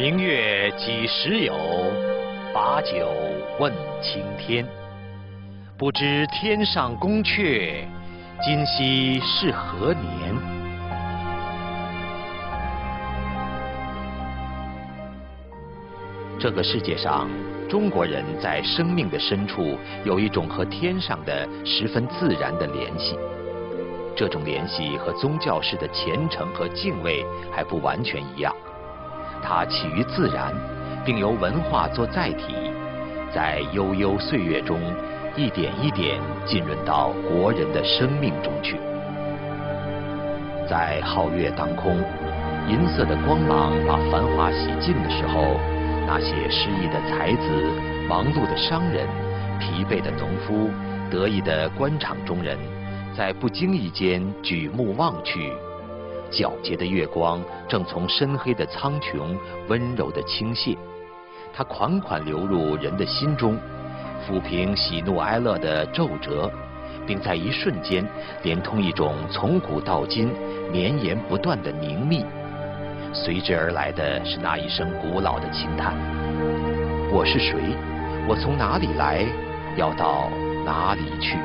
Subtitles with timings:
[0.00, 1.52] 明月几时有？
[2.54, 3.06] 把酒
[3.58, 4.66] 问青天。
[5.76, 7.84] 不知天上宫阙，
[8.42, 10.34] 今夕是何年？
[16.38, 17.28] 这个世界上，
[17.68, 19.76] 中国人在生命的深处
[20.06, 23.18] 有一种和天上的十分自然的联系。
[24.16, 28.56] 这种联系和宗教式的虔诚和敬畏还不完全一样。
[29.42, 30.54] 它起于自然，
[31.04, 32.54] 并由文化做载体，
[33.32, 34.78] 在悠悠岁月中
[35.36, 38.76] 一点一点浸润到国人的生命中去。
[40.68, 41.96] 在皓月当空，
[42.68, 45.56] 银色的光芒把繁华洗尽的时候，
[46.06, 47.48] 那些失意的才子、
[48.08, 49.06] 忙碌的商人、
[49.58, 50.70] 疲惫的农夫、
[51.10, 52.56] 得意的官场中人，
[53.16, 55.52] 在不经意间举目望去。
[56.30, 59.36] 皎洁的月光正从深黑的苍穹
[59.68, 60.76] 温柔地倾泻，
[61.52, 63.58] 它款款流入人的心中，
[64.26, 66.50] 抚平喜怒哀乐的皱褶，
[67.06, 68.06] 并在一瞬间
[68.42, 70.32] 连通一种从古到今
[70.70, 72.24] 绵延不断的凝密。
[73.12, 75.96] 随之而来的是那一声古老的轻叹
[77.10, 77.54] ：“我是谁？
[78.28, 79.26] 我从哪里来？
[79.76, 80.30] 要到
[80.64, 81.36] 哪里去？”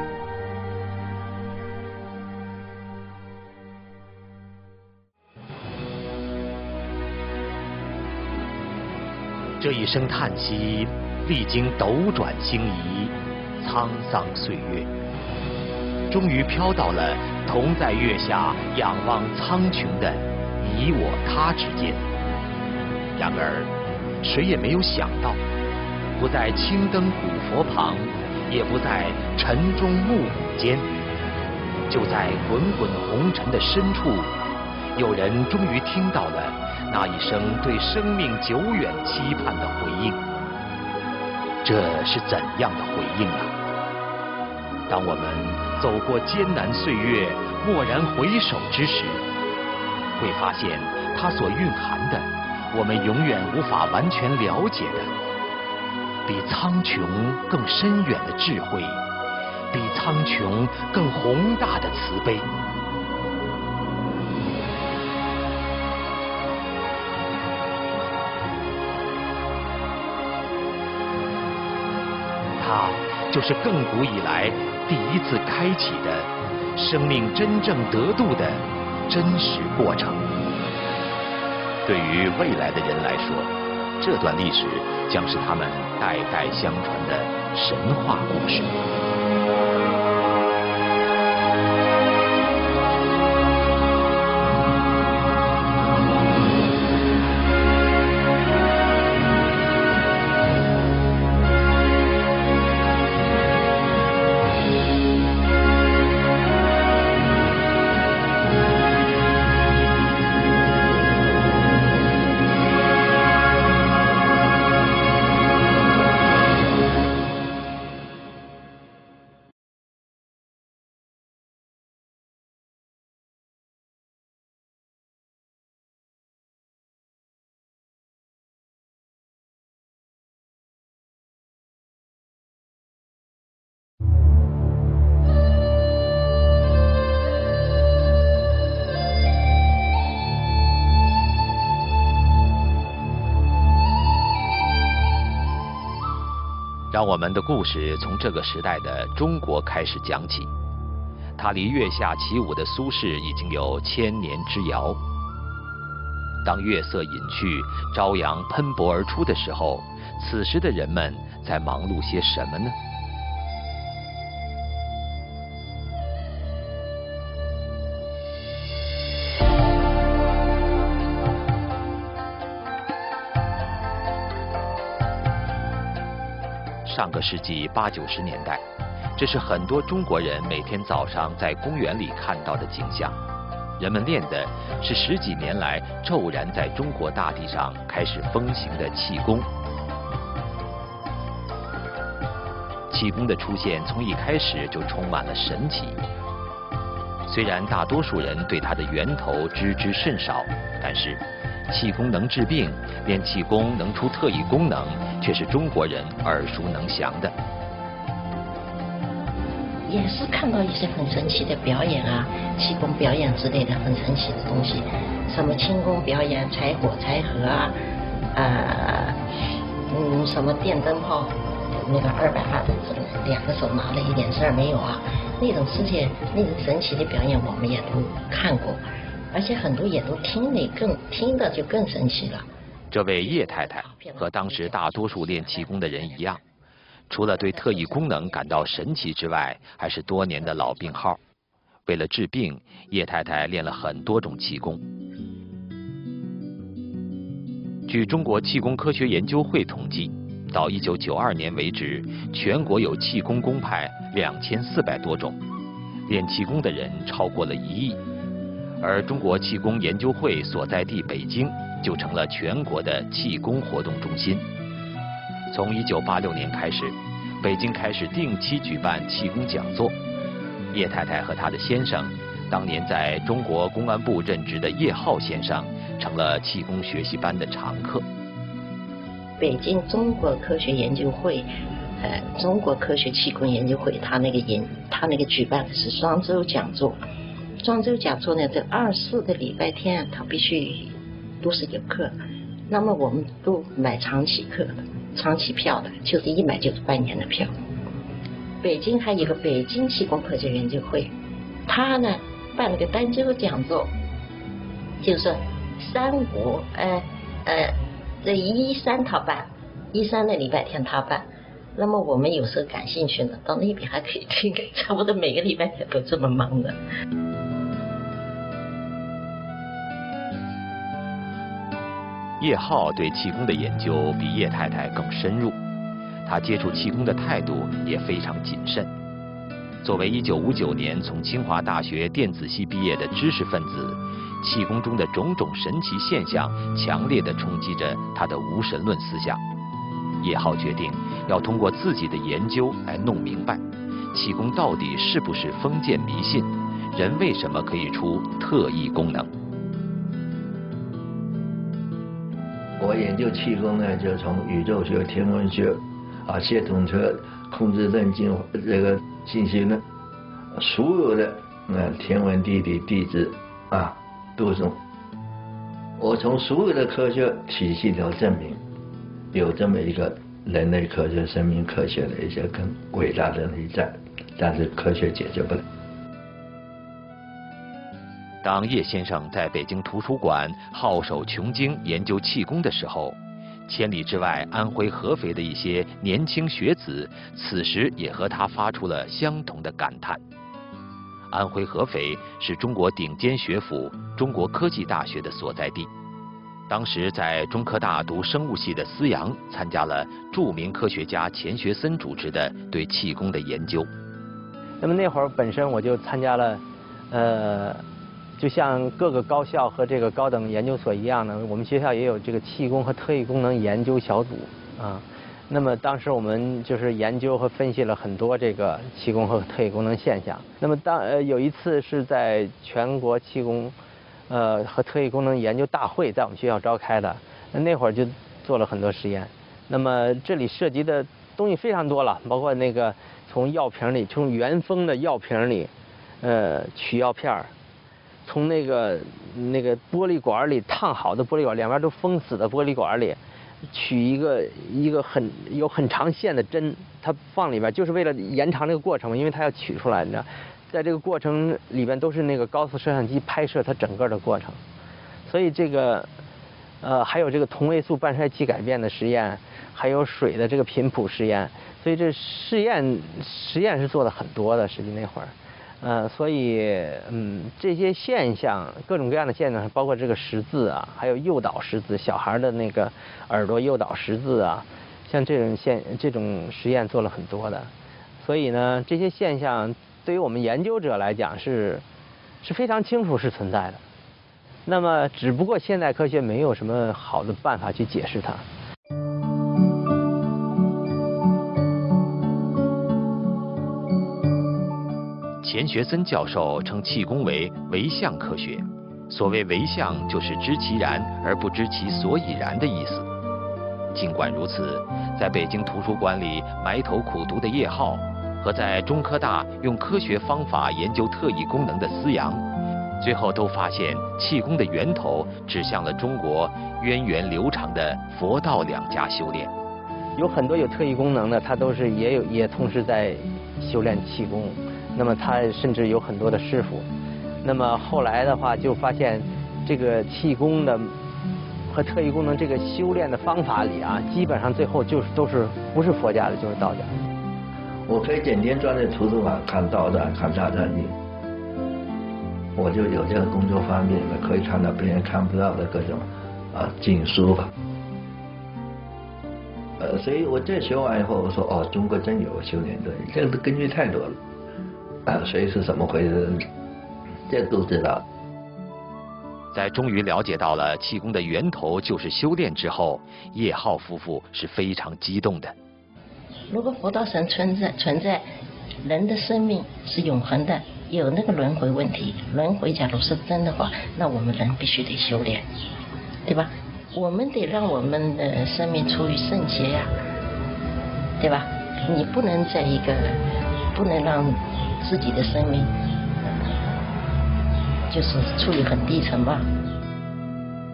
[9.66, 10.88] 这一声叹息，
[11.28, 13.10] 历经斗转星移、
[13.66, 14.86] 沧桑岁月，
[16.12, 20.14] 终于飘到了同在月下仰望苍穹的
[20.62, 21.96] 你我他之间。
[23.20, 23.66] 然而，
[24.22, 25.34] 谁也没有想到，
[26.20, 27.96] 不在青灯古佛旁，
[28.52, 30.78] 也不在晨钟暮鼓间，
[31.90, 34.14] 就在滚滚红尘的深处，
[34.96, 36.54] 有人终于听到了。
[36.98, 40.14] 那一声对生命久远期盼的回应，
[41.62, 41.76] 这
[42.06, 43.44] 是怎样的回应啊？
[44.90, 45.28] 当我们
[45.82, 47.28] 走过艰难岁月，
[47.68, 49.04] 蓦然回首之时，
[50.22, 50.80] 会发现
[51.20, 52.18] 它所蕴含的，
[52.78, 55.00] 我们永远无法完全了解的，
[56.26, 57.02] 比苍穹
[57.50, 58.82] 更深远的智慧，
[59.74, 62.40] 比苍穹更宏大的慈悲。
[73.36, 74.50] 就是亘古以来
[74.88, 76.24] 第一次开启的
[76.78, 78.50] 生命真正得度的
[79.10, 80.16] 真实过程。
[81.86, 83.36] 对于未来的人来说，
[84.02, 84.64] 这段历史
[85.10, 85.68] 将是他们
[86.00, 87.20] 代代相传的
[87.54, 87.76] 神
[88.06, 88.62] 话故事。
[146.96, 150.48] 让我们的故事从这个时代的中国开始讲起。
[151.38, 154.96] 它离月下起舞的苏轼已经有千年之遥。
[156.46, 157.62] 当月色隐去，
[157.94, 159.84] 朝阳喷薄而出的时候，
[160.22, 161.14] 此时的人们
[161.46, 162.72] 在忙碌些什么呢？
[176.96, 178.58] 上个世纪八九十年代，
[179.18, 183.12] 这是很多中国人每天早上在公园里看到的景象。
[183.82, 184.48] 人们练的
[184.82, 189.42] 是十几年来骤然在中国大地上开始风行的气功。
[192.94, 195.90] 气功的出现从一开始就充满了神奇。
[197.28, 200.46] 虽然大多数人对它的源头知之甚少，
[200.82, 201.18] 但是。
[201.74, 202.72] 气功能治病，
[203.06, 204.86] 练气功能出特异功能，
[205.22, 207.32] 却是中国人耳熟能详的。
[209.90, 212.26] 也是看到一些很神奇的表演啊，
[212.58, 214.82] 气功表演之类的很神奇的东西，
[215.34, 217.72] 什么轻功表演、柴火、柴盒啊，
[218.36, 219.14] 呃，
[219.96, 221.28] 嗯，什么电灯泡，
[221.88, 222.74] 那个二百二的
[223.28, 225.00] 两个手拿了一点事儿没有啊？
[225.40, 228.74] 那种世界，那种神奇的表演，我们也都看过，
[229.36, 232.42] 而且很多也都听的更听的就更神奇了。
[232.90, 233.84] 这位叶太太
[234.16, 236.40] 和当时大多数练气功的人一样，
[237.10, 241.20] 除了对特异功能感到神奇之外，还是多年的老病号。
[241.88, 242.58] 为了治病，
[242.92, 244.80] 叶太太练了很多种气功。
[247.90, 250.10] 据中国气功科学研究会统计，
[250.54, 255.38] 到1992年为止，全国有气功功派两千四百多种，
[256.08, 257.96] 练气功的人超过了一亿，
[258.82, 261.50] 而中国气功研究会所在地北京。
[261.84, 264.40] 就成了全国的气功活动中心。
[265.54, 266.84] 从1986年开始，
[267.44, 269.92] 北京开始定期举办气功讲座。
[270.74, 272.04] 叶太太和她的先生，
[272.50, 275.64] 当年在中国公安部任职的叶浩先生，
[276.00, 278.02] 成了气功学习班的常客。
[279.40, 281.44] 北京中国科学研究会，
[282.02, 286.96] 呃，中国科学气功研究会，他那个研，他那个举办的是双周讲座。
[287.66, 290.88] 庄周讲座呢，在二四的礼拜天，他必须。
[291.42, 292.10] 都是有课，
[292.70, 294.66] 那么我们都买长期课，
[295.16, 297.46] 长期票的，就是一买就是半年的票。
[298.64, 301.08] 北京还有个北京气功科学研究会，
[301.68, 302.16] 他呢
[302.58, 303.86] 办了个单周讲座，
[305.04, 305.36] 就是
[305.94, 307.04] 三五呃
[307.46, 307.74] 呃
[308.24, 309.46] 这一三他办，
[309.92, 311.24] 一三的礼拜天他办，
[311.78, 316.74] 那么我们有时候感兴趣呢，到那边还可以听，差不多每个礼拜天都这么忙的。
[322.42, 325.52] 叶浩对气功的研究比叶太太更深入，
[326.28, 328.86] 他接触气功的态度也非常谨慎。
[329.84, 333.96] 作为1959年从清华大学电子系毕业的知识分子，
[334.44, 339.38] 气功中的种种神奇现象强烈地冲击着他的无神论思想。
[340.24, 340.92] 叶浩决定
[341.28, 343.58] 要通过自己的研究来弄明白，
[344.14, 346.44] 气功到底是不是封建迷信，
[346.98, 349.26] 人为什么可以出特异功能。
[352.86, 355.74] 我研究气功呢，就从宇宙学、天文学
[356.28, 357.14] 啊、系统车、
[357.52, 359.82] 控制论进这个信息呢，
[360.62, 361.34] 所有的
[361.70, 363.28] 呃天文地理地质
[363.70, 363.92] 啊，
[364.38, 364.64] 都是
[366.00, 368.56] 我从所有的科学体系都证明，
[369.34, 370.16] 有这么一个
[370.46, 373.92] 人类科学、生命科学的一些更伟大的内在，
[374.38, 375.62] 但是科学解决不了。
[378.46, 383.12] 当叶先生在北京图书馆好手穷经研究气功的时候，
[383.68, 390.16] 千里之外安徽合肥的一些年轻学子，此时也和他发出了相同的感叹。
[391.32, 395.88] 安徽合肥是中国顶尖学府中国科技大学的所在地，
[396.70, 403.84] 当时在中科大读生物系的思阳，参加了著名科学家钱学森主持的对气功的研究。
[404.80, 406.60] 那么那会儿本身我就参加了，
[407.10, 407.76] 呃。
[408.46, 414.36] 就像各个高校和这个高等研究所一样呢，我们学校也有这个气功和特异功能研究小组
[414.80, 415.02] 啊。
[415.50, 420.40] 那么当时我们就是研究和分析了很多这个气功和特异功能现象。
[420.60, 423.74] 那么当呃有一次是在全国气功
[424.28, 427.16] 呃和特异功能研究大会在我们学校召开的，
[427.52, 428.06] 那会儿就
[428.44, 429.28] 做了很多实验。
[429.70, 431.04] 那么这里涉及的
[431.36, 432.94] 东西非常多了，包括那个
[433.28, 435.68] 从药瓶里从原封的药瓶里
[436.22, 437.44] 呃取药片儿。
[438.28, 439.00] 从那个
[439.36, 443.14] 那个玻璃管里烫好的玻璃管，两边都封死的玻璃管里，
[443.72, 450.26] 取一个一个很有很长线的针，它放里边就是为了延长这个过程，因为它要取出来，你知道，
[450.72, 454.52] 在这个过程里边都是那个高速摄像机拍摄它整个的过程，
[455.30, 456.08] 所以这个
[456.82, 459.38] 呃还有这个同位素半衰期改变的实验，
[459.74, 461.50] 还有水的这个频谱实验，
[461.84, 465.28] 所以这试验实验是做的很多的，实际那会儿。
[465.86, 466.60] 呃，所以
[467.12, 472.92] 嗯，这些现象，各种各样的现象，包括这个识字啊，还有诱导识字，小孩的那个
[473.30, 474.66] 耳朵诱导识字啊，
[475.12, 477.62] 像这种现这种实验做了很多的，
[478.26, 481.80] 所以呢，这些现象对于我们研究者来讲是
[482.42, 483.76] 是非常清楚是存在的，
[484.66, 488.34] 那么只不过现代科学没有什么好的办法去解释它。
[495.56, 498.62] 钱学森教授称气功为唯相科学，
[499.08, 503.02] 所谓唯相就是知其然而不知其所以然的意思。
[503.94, 504.86] 尽管如此，
[505.18, 507.98] 在北京图书馆里埋头苦读的叶浩，
[508.44, 512.34] 和在中科大用科学方法研究特异功能的思阳，
[513.02, 516.52] 最后都发现气功的源头指向了中国
[516.84, 519.50] 源远流长的佛道两家修炼。
[520.18, 523.16] 有很多有特异功能的，他都是也有也同时在
[523.62, 524.50] 修炼气功。
[524.98, 526.82] 那么他甚至有很多的师傅。
[527.44, 529.22] 那么后来的话，就发现
[529.68, 530.80] 这个气功的
[531.74, 536.80] 和特异功能这个修炼的方法里啊，基本上最后就是都是不是佛家的，就是道家。
[537.88, 540.86] 我可以整天钻在图书馆看道传、看大传经，
[542.56, 546.00] 我就有这个工作方面的，可以看到别人看不到的各种
[546.56, 547.48] 啊经书吧。
[549.80, 554.12] 呃，所以我这学完以后，我说哦，中国真有修炼的，这个根据太多了，
[555.06, 556.30] 啊，所以是怎么回事？
[557.32, 558.04] 这都知道。
[559.56, 563.00] 在终于了解到了气功的源头就是修炼之后，
[563.34, 565.48] 叶浩夫妇是非常激动的。
[566.52, 568.22] 如果佛道神存在，存在
[568.86, 570.60] 人的生命是永恒的，
[570.90, 575.42] 有那个轮回问题，轮回假如是真的话，那我们人必须得修炼，
[576.26, 576.50] 对吧？
[576.94, 579.86] 我们得让我们的生命处于圣洁呀，
[581.22, 581.46] 对吧？
[581.96, 582.94] 你不能在一个，
[583.74, 584.24] 不能让
[584.90, 585.64] 自己的生命
[587.94, 589.40] 就是处于很低层吧。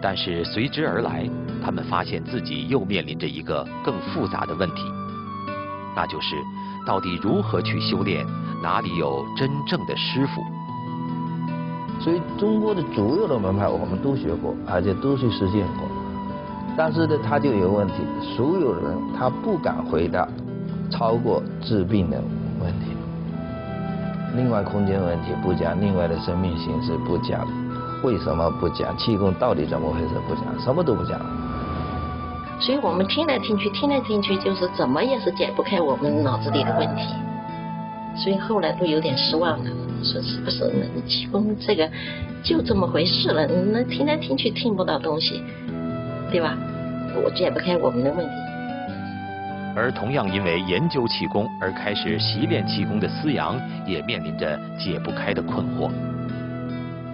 [0.01, 1.29] 但是随之而来，
[1.63, 4.81] 他们发现自己又面临着一个更复杂的问题，
[5.95, 6.35] 那就是
[6.85, 8.25] 到底如何去修炼？
[8.63, 10.41] 哪里有真正的师傅？
[11.99, 15.87] 所以中国的所有的门派我们都学过，而且都去实践过。
[16.75, 17.95] 但是呢，他就有问题，
[18.35, 20.27] 所有人他不敢回答
[20.89, 22.19] 超过治病的
[22.59, 22.87] 问题。
[24.35, 27.47] 另外空间问题不讲，另外的生命形式不讲，
[28.03, 28.95] 为什么不讲？
[28.97, 31.19] 气功到底怎么回事不讲，什么都不讲。
[32.59, 37.03] 所以我们听来听去，听来听去，就是怎么也是解不开我们脑子里的问题。
[38.15, 39.69] 所以后来都有点失望了，
[40.03, 41.89] 说是不是那气功这个
[42.43, 43.47] 就这么回事了？
[43.47, 45.41] 那听来听去听不到东西。
[46.31, 46.55] 对吧？
[47.25, 48.31] 我解不开我们的问题。
[49.75, 55.89] 而同样因为研究气功而开始习练气功的思阳，也面临着解不开的困惑。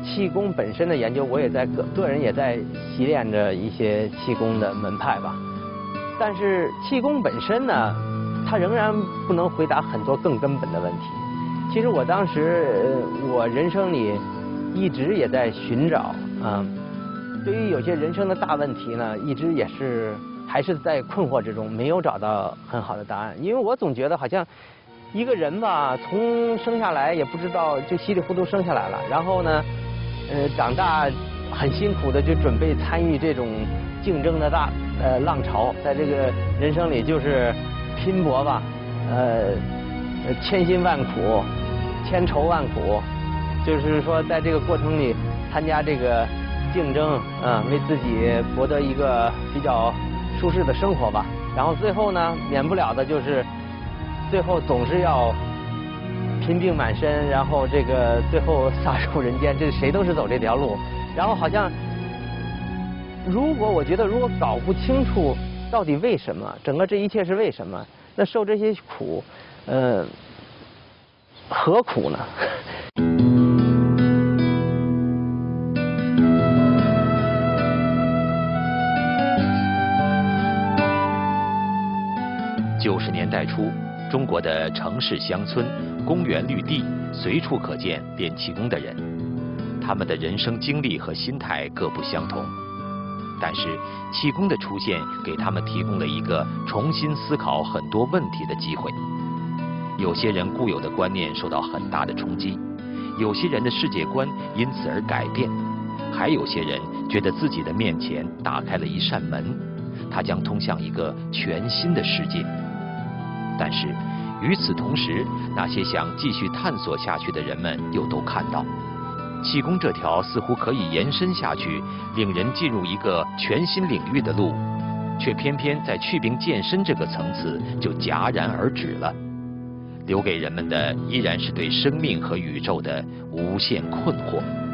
[0.03, 2.57] 气功本身的研究，我也在个个人也在
[2.95, 5.35] 习练着一些气功的门派吧。
[6.19, 7.95] 但是气功本身呢，
[8.47, 8.93] 它仍然
[9.27, 11.07] 不能回答很多更根本的问题。
[11.73, 14.13] 其实我当时我人生里
[14.73, 16.65] 一直也在寻找啊。
[17.43, 20.15] 对于有些人生的大问题呢，一直也是
[20.47, 23.35] 还是在困惑之中，没有找到很好的答案。
[23.41, 24.45] 因为我总觉得好像
[25.13, 29.63] 一个人吧，从生下来也不知道就稀里糊涂生下来了，然后呢，
[30.31, 31.07] 呃，长大
[31.51, 33.47] 很辛苦的就准备参与这种
[34.01, 34.69] 竞争的大
[35.03, 37.53] 呃浪潮，在这个人生里就是
[37.97, 38.63] 拼搏吧，
[39.11, 39.51] 呃，
[40.41, 41.43] 千辛万苦，
[42.09, 43.01] 千愁万苦，
[43.65, 45.13] 就是说在这个过程里
[45.51, 46.25] 参加这个。
[46.73, 49.91] 竞争，嗯，为自己博得一个比较
[50.39, 51.25] 舒适的生活吧。
[51.55, 53.43] 然后最后呢，免不了的就是，
[54.29, 55.33] 最后总是要
[56.39, 60.77] 贫病满身，然后这个最后撒手人间，这谁都是走这条路。
[61.15, 61.71] 然后好像，
[63.27, 65.35] 如果我觉得如果搞不清楚
[65.71, 67.83] 到底为什么，整个这一切是为什么，
[68.15, 69.23] 那受这些苦，
[69.65, 70.07] 嗯，
[71.49, 72.19] 何苦呢？
[82.87, 83.69] 九十年代初，
[84.09, 85.67] 中国的城市乡村、
[86.05, 88.95] 公园绿地，随处可见练气功的人。
[89.81, 92.45] 他们的人生经历和心态各不相同，
[93.41, 93.77] 但是
[94.13, 98.89] 气功的出现给他们提供了一个重新思考很多问题的机会。
[99.97, 102.57] 有些人固有的观念受到很大的冲击，
[103.19, 104.25] 有些人的世界观
[104.55, 105.49] 因此而改变，
[106.13, 106.79] 还有些人
[107.09, 109.43] 觉得自己的面前打开了一扇门，
[110.09, 112.45] 它将通向一个全新的世界。
[113.57, 113.87] 但是，
[114.41, 118.65] 与此同时，那些想继续探索下去的人们又都看到，
[119.43, 121.81] 气功这条似乎可以延伸下去，
[122.15, 124.53] 令人进入一个全新领域的路，
[125.19, 129.13] 却偏偏在祛病健身这个层次就戛然而止了，
[130.05, 134.66] 留给人们的依然是对生命和宇宙的无限困惑。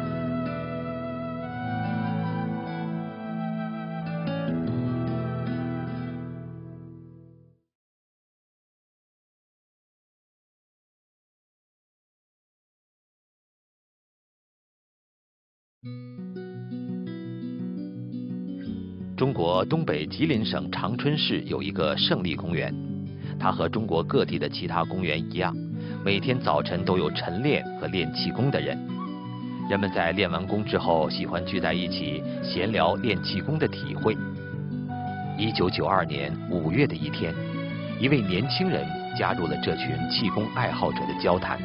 [19.16, 22.74] 中国东北吉林省长春市有一个胜利公园，
[23.38, 25.54] 它和中国各地的其他公园一样，
[26.04, 28.76] 每天早晨都有晨练和练气功的人。
[29.70, 34.16] 人们在练完功之后，喜欢聚在一起闲聊练气功的体会。
[35.38, 37.32] 一九九二年五月的一天，
[38.00, 38.84] 一位年轻人
[39.16, 41.56] 加入了这群气功爱好者的交谈。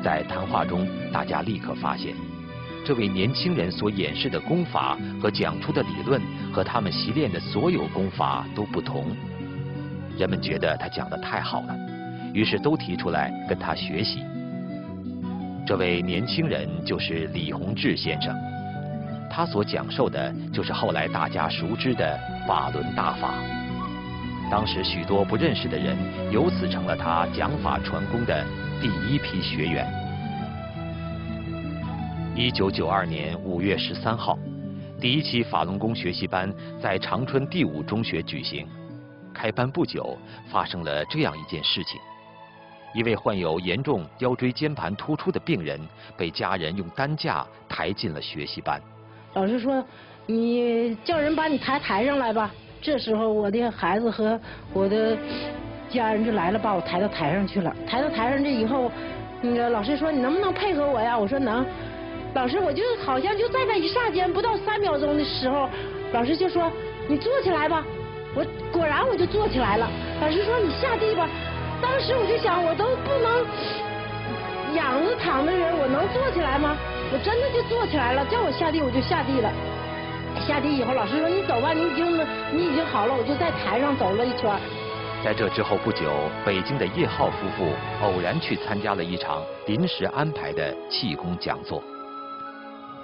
[0.00, 2.14] 在谈话中，大家立刻发现，
[2.84, 6.20] 这位年轻人所演示的功法和讲出的理论，
[6.52, 9.06] 和他们习练的所有功法都不同。
[10.16, 11.76] 人们觉得他讲的太好了，
[12.32, 14.22] 于是都提出来跟他学习。
[15.66, 18.34] 这位年轻人就是李洪志先生，
[19.30, 23.34] 他所讲授的就是后来大家熟知的法轮大法。
[24.50, 25.94] 当时许多不认识的人，
[26.32, 28.42] 由此成了他讲法传功的
[28.80, 29.97] 第一批学员。
[32.38, 34.38] 一九九二年五月十三号，
[35.00, 38.64] 第一期法轮功学习班在长春第五中学举行。
[39.34, 40.16] 开班不久，
[40.48, 42.00] 发生了这样一件事情：
[42.94, 45.80] 一位患有严重腰椎间盘突出的病人，
[46.16, 48.80] 被家人用担架抬进了学习班。
[49.34, 49.84] 老师说
[50.24, 54.40] ：“你叫人把你抬台上来吧。”这时候，我的孩子和
[54.72, 55.18] 我的
[55.90, 57.74] 家人就来了，把我抬到台上去了。
[57.84, 58.92] 抬到台上这以后，
[59.42, 61.66] 那个老师说：“你能不能配合我呀？”我说：“能。”
[62.34, 65.68] 老师，我就好像就在那一刹间，不到三秒钟的时候，
[66.12, 66.70] 老师就说
[67.08, 67.84] ：“你坐起来吧。”
[68.36, 69.88] 我果然我就坐起来了。
[70.20, 71.28] 老师说：“你下地吧。”
[71.80, 76.76] 当时我就想，我都不能仰着躺的人，我能坐起来吗？
[77.10, 79.50] 我真的就坐起来了，叫我下地我就下地了。
[80.46, 82.18] 下地以后，老师说：“你走吧，你已经
[82.52, 84.54] 你已经好了。”我就在台上走了一圈。
[85.24, 86.12] 在这之后不久，
[86.44, 87.72] 北京的叶浩夫妇
[88.04, 91.82] 偶然去参加了一场临时安排的气功讲座。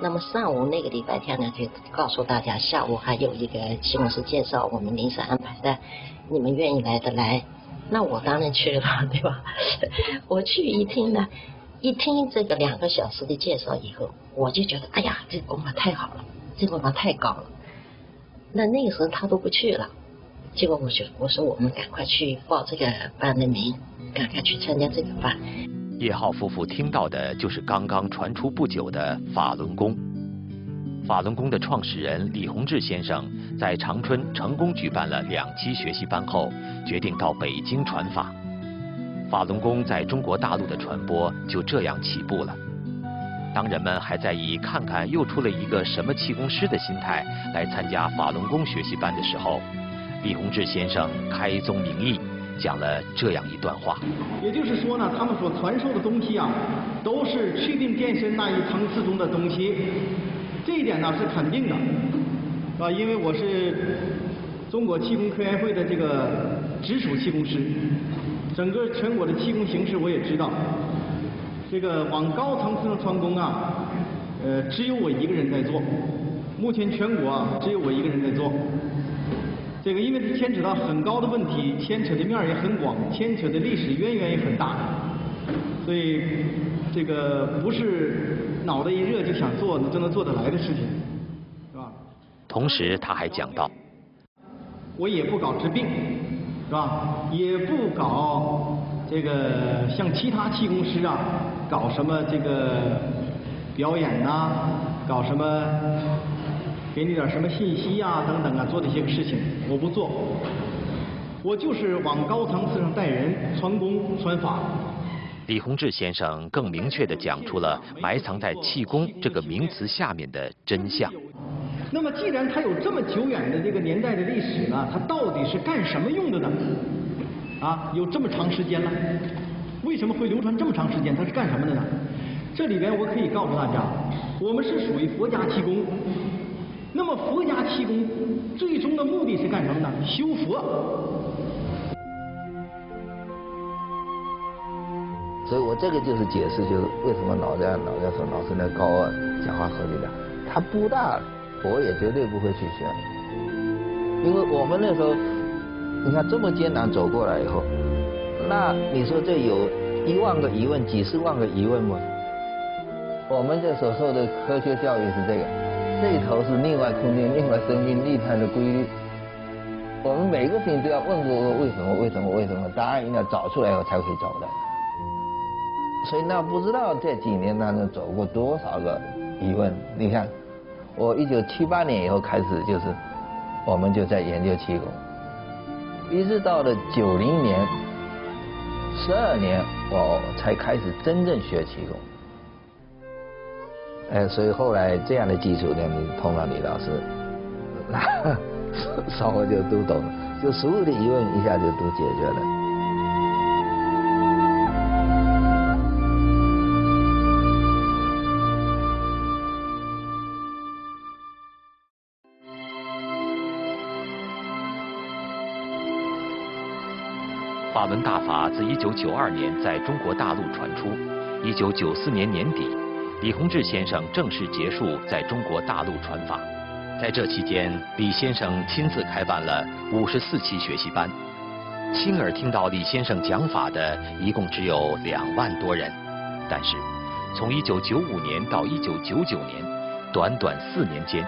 [0.04, 5.78] 那么上午那个礼拜天呢，就告诉大家，下午还有一个气功师介绍，我们临时安排的，
[6.28, 7.42] 你们愿意来的来。
[7.88, 9.42] 那我当然去了， 对吧？
[10.28, 11.26] 我去一听呢，
[11.80, 16.22] 一听这个两个小时的介绍以后，我就觉得，哎呀，这功法太好了。
[16.58, 17.44] 这个嘛太高了，
[18.52, 19.88] 那那个时候他都不去了，
[20.54, 22.86] 结果我就我说我们赶快去报这个
[23.18, 23.74] 班的名，
[24.12, 25.38] 赶快去参加这个班。
[25.98, 29.96] 叶浩夫妇听到的就是刚刚传出不久的法轮功。
[31.06, 33.24] 法轮功的创始人李洪志先生
[33.58, 36.52] 在长春成功举办了两期学习班后，
[36.86, 38.32] 决定到北京传法。
[39.30, 42.54] 法轮功在中国大陆的传播就这样起步了。
[43.54, 49.60] 当人们还在以看看又出了一个什么气功师的心态来参加法轮功学习班的时候，
[50.24, 52.18] 李洪志先生开宗明义
[52.58, 53.96] 讲了这样一段话。
[54.42, 56.48] 也就是说呢，他们所传授的东西啊，
[57.02, 59.74] 都是确定健身那一层次中的东西，
[60.66, 61.74] 这一点呢是肯定的，
[62.78, 63.98] 啊，因为我是
[64.70, 67.58] 中国气功科研会的这个直属气功师，
[68.56, 70.50] 整个全国的气功形势我也知道。
[71.70, 73.88] 这个往高层次上传功啊，
[74.44, 75.82] 呃，只有我一个人在做。
[76.56, 78.52] 目前全国啊，只有我一个人在做。
[79.84, 84.76] 这个因为是牵扯到很高的问题，牵扯的面也很广，牵扯的历史渊源也很大，
[85.84, 86.22] 所以
[86.94, 90.86] 这个不是脑袋一热就想做就能做得来的事情，
[91.70, 91.92] 是吧？
[92.48, 93.70] 同时他还讲到，
[94.96, 95.84] 我也不搞治病，
[96.66, 97.28] 是吧？
[97.30, 98.78] 也不搞
[99.10, 101.18] 这个像其他气功师啊。
[101.68, 103.00] 搞什么这个
[103.76, 104.50] 表演呐？
[105.06, 105.44] 搞什么
[106.94, 108.22] 给你点什么信息呀？
[108.24, 109.36] 等等啊，做这些个事情，
[109.68, 110.08] 我不做。
[111.42, 114.60] 我就是往高层次上带人传功传法。
[115.48, 121.12] 李洪志先生更明确地讲出了埋藏在气功这个名词下面的真相。
[121.90, 126.48] 那么，既然它有这么久远的这个年代的历史呢，它到底是干什么用的呢？
[127.60, 128.90] 啊，有这么长时间了。
[129.82, 131.14] 为什么会流传这么长时间？
[131.16, 131.82] 它是干什么的呢？
[132.54, 133.82] 这里边我可以告诉大家，
[134.40, 135.84] 我们是属于佛家气功。
[136.96, 137.92] 那么佛家气功
[138.56, 139.90] 最终的目的是干什么呢？
[140.06, 140.62] 修佛。
[145.48, 149.10] 所以我这个就是解释，就是为什么老在老在说老是那高傲，
[149.44, 150.08] 讲话合理的，
[150.48, 151.18] 他不大，
[151.60, 152.86] 佛也绝对不会去学。
[154.22, 155.14] 因为我们那时候，
[156.04, 157.64] 你看这么艰难走过来以后。
[158.48, 159.68] 那你说这有
[160.06, 161.98] 一万个疑问，几十万个疑问吗？
[163.28, 165.44] 我们这所受的科学教育是这个，
[166.04, 168.84] 这一头是另外空间、另外生命立态的规律。
[170.02, 174.46] 我们每个事情都要问过为什么、为什么、为什么，答案一定要找出来以后才会找的。
[176.10, 179.00] 所以那不知道这几年当中走过多少个
[179.40, 179.74] 疑问。
[179.96, 180.28] 你看，
[180.94, 182.94] 我一九七八年以后开始就是，
[183.66, 184.86] 我们就在研究气功，
[186.10, 187.66] 一直到了九零年。
[188.98, 191.98] 十二年，我才开始真正学气功。
[194.10, 197.00] 呃，所以后来这样的基础呢，你碰到李老师，
[197.90, 197.98] 那
[199.10, 200.12] 稍微就都懂了，
[200.42, 202.36] 就所有的疑问一下就都解决了。
[217.72, 220.88] 法门大法自1992年在中国大陆传出
[221.42, 222.68] ，1994年年底，
[223.24, 226.38] 李洪志先生正式结束在中国大陆传法。
[227.00, 231.08] 在这期间，李先生亲自开办了54期学习班，
[231.94, 235.90] 亲耳听到李先生讲法的一共只有两万多人。
[236.50, 236.76] 但是，
[237.34, 239.64] 从1995年到1999年，
[240.12, 241.26] 短短四年间，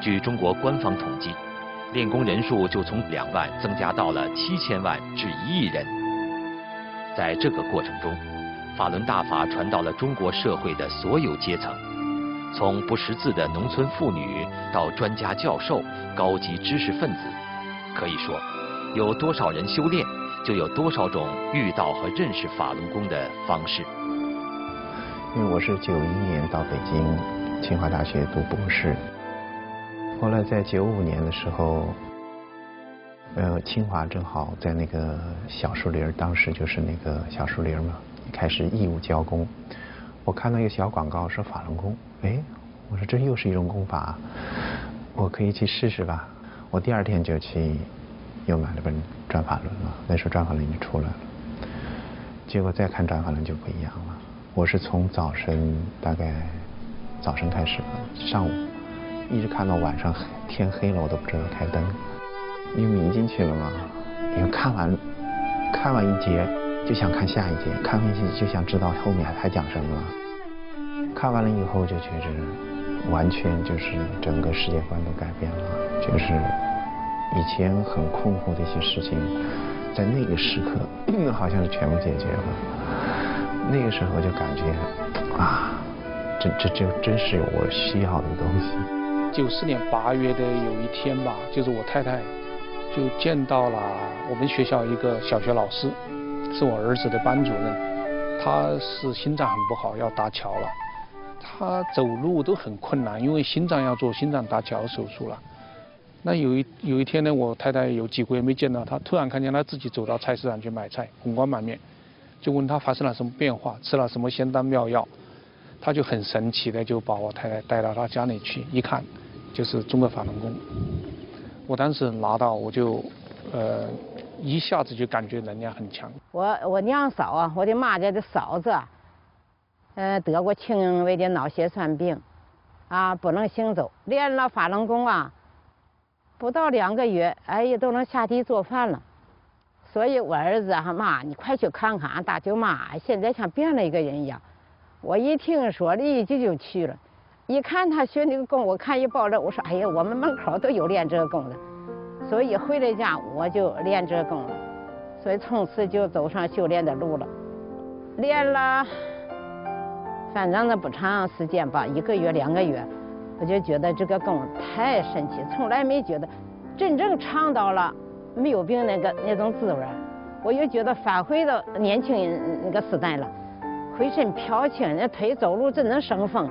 [0.00, 1.32] 据中国官方统计。
[1.92, 5.86] 练功人数就从两万增加到了七千万至一亿人。
[7.14, 8.16] 在这个过程中，
[8.76, 11.74] 法轮大法传到了中国社会的所有阶层，
[12.54, 15.82] 从不识字的农村妇女到专家教授、
[16.14, 17.18] 高级知识分子。
[17.94, 18.38] 可以说，
[18.94, 20.04] 有多少人修炼，
[20.44, 23.82] 就有多少种遇到和认识法轮功的方式。
[25.34, 28.94] 因为我是九一年到北京清华大学读博士。
[30.20, 31.86] 后来在九五年的时候，
[33.36, 37.94] 呃，清华正好在那个小树林当时就是那个小树林嘛，
[38.32, 39.46] 开始义务教功。
[40.24, 42.38] 我看到一个小广告说法轮功，哎，
[42.90, 44.16] 我说这又是一种功法，
[45.14, 46.28] 我可以去试试吧。
[46.70, 47.76] 我第二天就去
[48.46, 48.94] 又买了本
[49.28, 51.14] 《转法轮》了，那时候《转法轮》已经出来了。
[52.46, 54.16] 结果再看《转法轮》就不一样了，
[54.54, 56.34] 我是从早晨大概
[57.20, 57.80] 早晨开始，
[58.14, 58.50] 上午。
[59.28, 60.14] 一直看到晚上
[60.46, 61.82] 天黑了，我都不知道开灯。
[62.76, 63.72] 因为迷进去了嘛？
[64.36, 64.96] 因为看完
[65.72, 66.46] 看完一节
[66.86, 70.02] 就想看下一节，看完一节就想知道后面还讲什么。
[71.14, 72.28] 看完了以后就觉着
[73.10, 75.58] 完全就是整个世界观都改变了，
[76.00, 76.32] 就是
[77.34, 79.18] 以前很困惑的一些事情，
[79.96, 82.44] 在那个时刻好像是全部解决了。
[83.68, 84.62] 那个时候就感觉
[85.36, 85.72] 啊，
[86.38, 88.70] 这这这真是我需要的东西。
[89.32, 92.20] 九四年八月的有一天吧，就是我太太
[92.94, 93.82] 就见到了
[94.30, 95.90] 我们学校一个小学老师，
[96.52, 100.68] 是我儿子的班主任，他是心脏很不好，要搭桥了，
[101.40, 105.38] 他走路都很困难，因为心脏要做心脏搭桥手术了。
[106.22, 111.78] 那有一有一天呢，我太太有几个月没见到他，突然看见他自己走到菜市场去买菜，红光满面，
[112.40, 115.06] 就问他发生了什么变化，吃了什么仙丹妙药，
[115.80, 119.04] 他就很神奇的就把我太太带到他家里去一看。
[119.54, 120.52] 就是中国法轮功，
[121.66, 123.02] 我当时拿到我就，
[123.54, 123.84] 呃，
[124.38, 126.10] 一下子就感觉能量很强。
[126.32, 128.76] 我我娘嫂啊，我的妈家的嫂子，
[129.94, 132.20] 呃，得过轻微的脑血栓病，
[132.88, 135.32] 啊，不能行走，练了法轮功啊，
[136.38, 139.02] 不到两个月，哎呀，都能下地做饭了。
[139.92, 144.40] 所以我儿子哈妈，你快去看看俺，大舅妈现在像变了一个人一样。
[145.00, 146.96] 我一听说，立即就去了。
[147.46, 151.56] 一看他学那个功，我看一报了，我说：“哎呀，我们门口都有练这个功的。”
[152.28, 154.50] 所以回了家我就练这功了，
[155.22, 157.26] 所以从此就走上修炼的路了。
[158.16, 158.84] 练了，
[160.34, 162.84] 反正那不长时间吧，一个月两个月，
[163.38, 166.26] 我就觉得这个功太神奇，从来没觉得
[166.76, 167.92] 真正尝到了
[168.34, 169.80] 没有病那个那种滋味。
[170.42, 173.26] 我又觉得返回到年轻人那个时代了，
[173.98, 176.48] 浑身飘轻，那腿走路真能生风。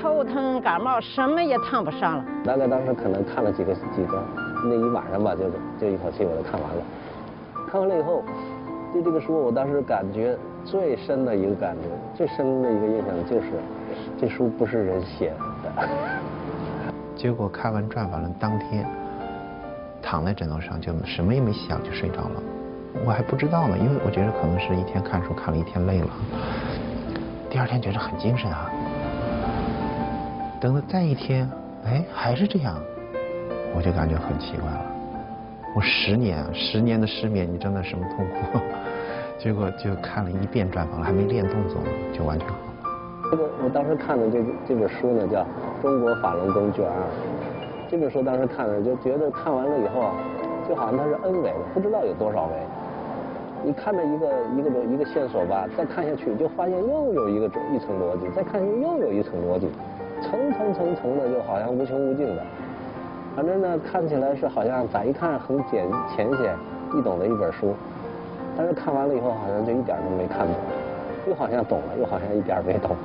[0.00, 2.24] 头疼感冒什么也谈不上了。
[2.44, 4.22] 大概当时可能看了几个几个，
[4.64, 5.44] 那一晚上吧，就
[5.78, 6.82] 就一口气我就看完了。
[7.70, 8.22] 看完了以后，
[8.92, 13.48] 对这个书，我当时感觉最深的一个感觉，最深的一个印象就是，
[14.18, 15.32] 这书不是人写
[15.64, 15.88] 的。
[17.16, 18.86] 结果看完《转法轮》当天，
[20.02, 22.42] 躺在枕头上就什么也没想就睡着了。
[23.04, 26.08] 我还不知道呢，因为我觉得可能是一天看书看了一天累了，
[27.50, 28.70] 第二天觉得很精神啊。
[30.60, 31.50] 等到再一天，
[31.84, 32.76] 哎，还是这样，
[33.76, 34.86] 我就感觉很奇怪了。
[35.74, 38.58] 我十年，十年的失眠，你知道什么痛苦？
[39.36, 42.60] 结果就看了一遍专访，还没练动作呢，就完全好了。
[43.30, 45.40] 这个我当时看的这这本书呢，叫
[45.82, 46.92] 《中国法轮功卷二》。
[47.90, 50.14] 这本书当时看了，就觉得看完了以后啊，
[50.68, 52.52] 就好像它是 N 维的，不知道有多少维。
[53.64, 59.68] 你看着一个一个一个线索吧，再看下去就发现又有一个一层逻辑，再看又有一层逻辑。
[60.22, 62.42] 层层层层的，就好像无穷无尽的。
[63.34, 66.56] 反正呢，看起来是好像咋一看很简浅显
[66.96, 67.74] 易懂的一本书，
[68.56, 70.54] 但是看完了以后，好像就一点都没看懂，
[71.26, 72.96] 又好像懂了，又好像一点没懂。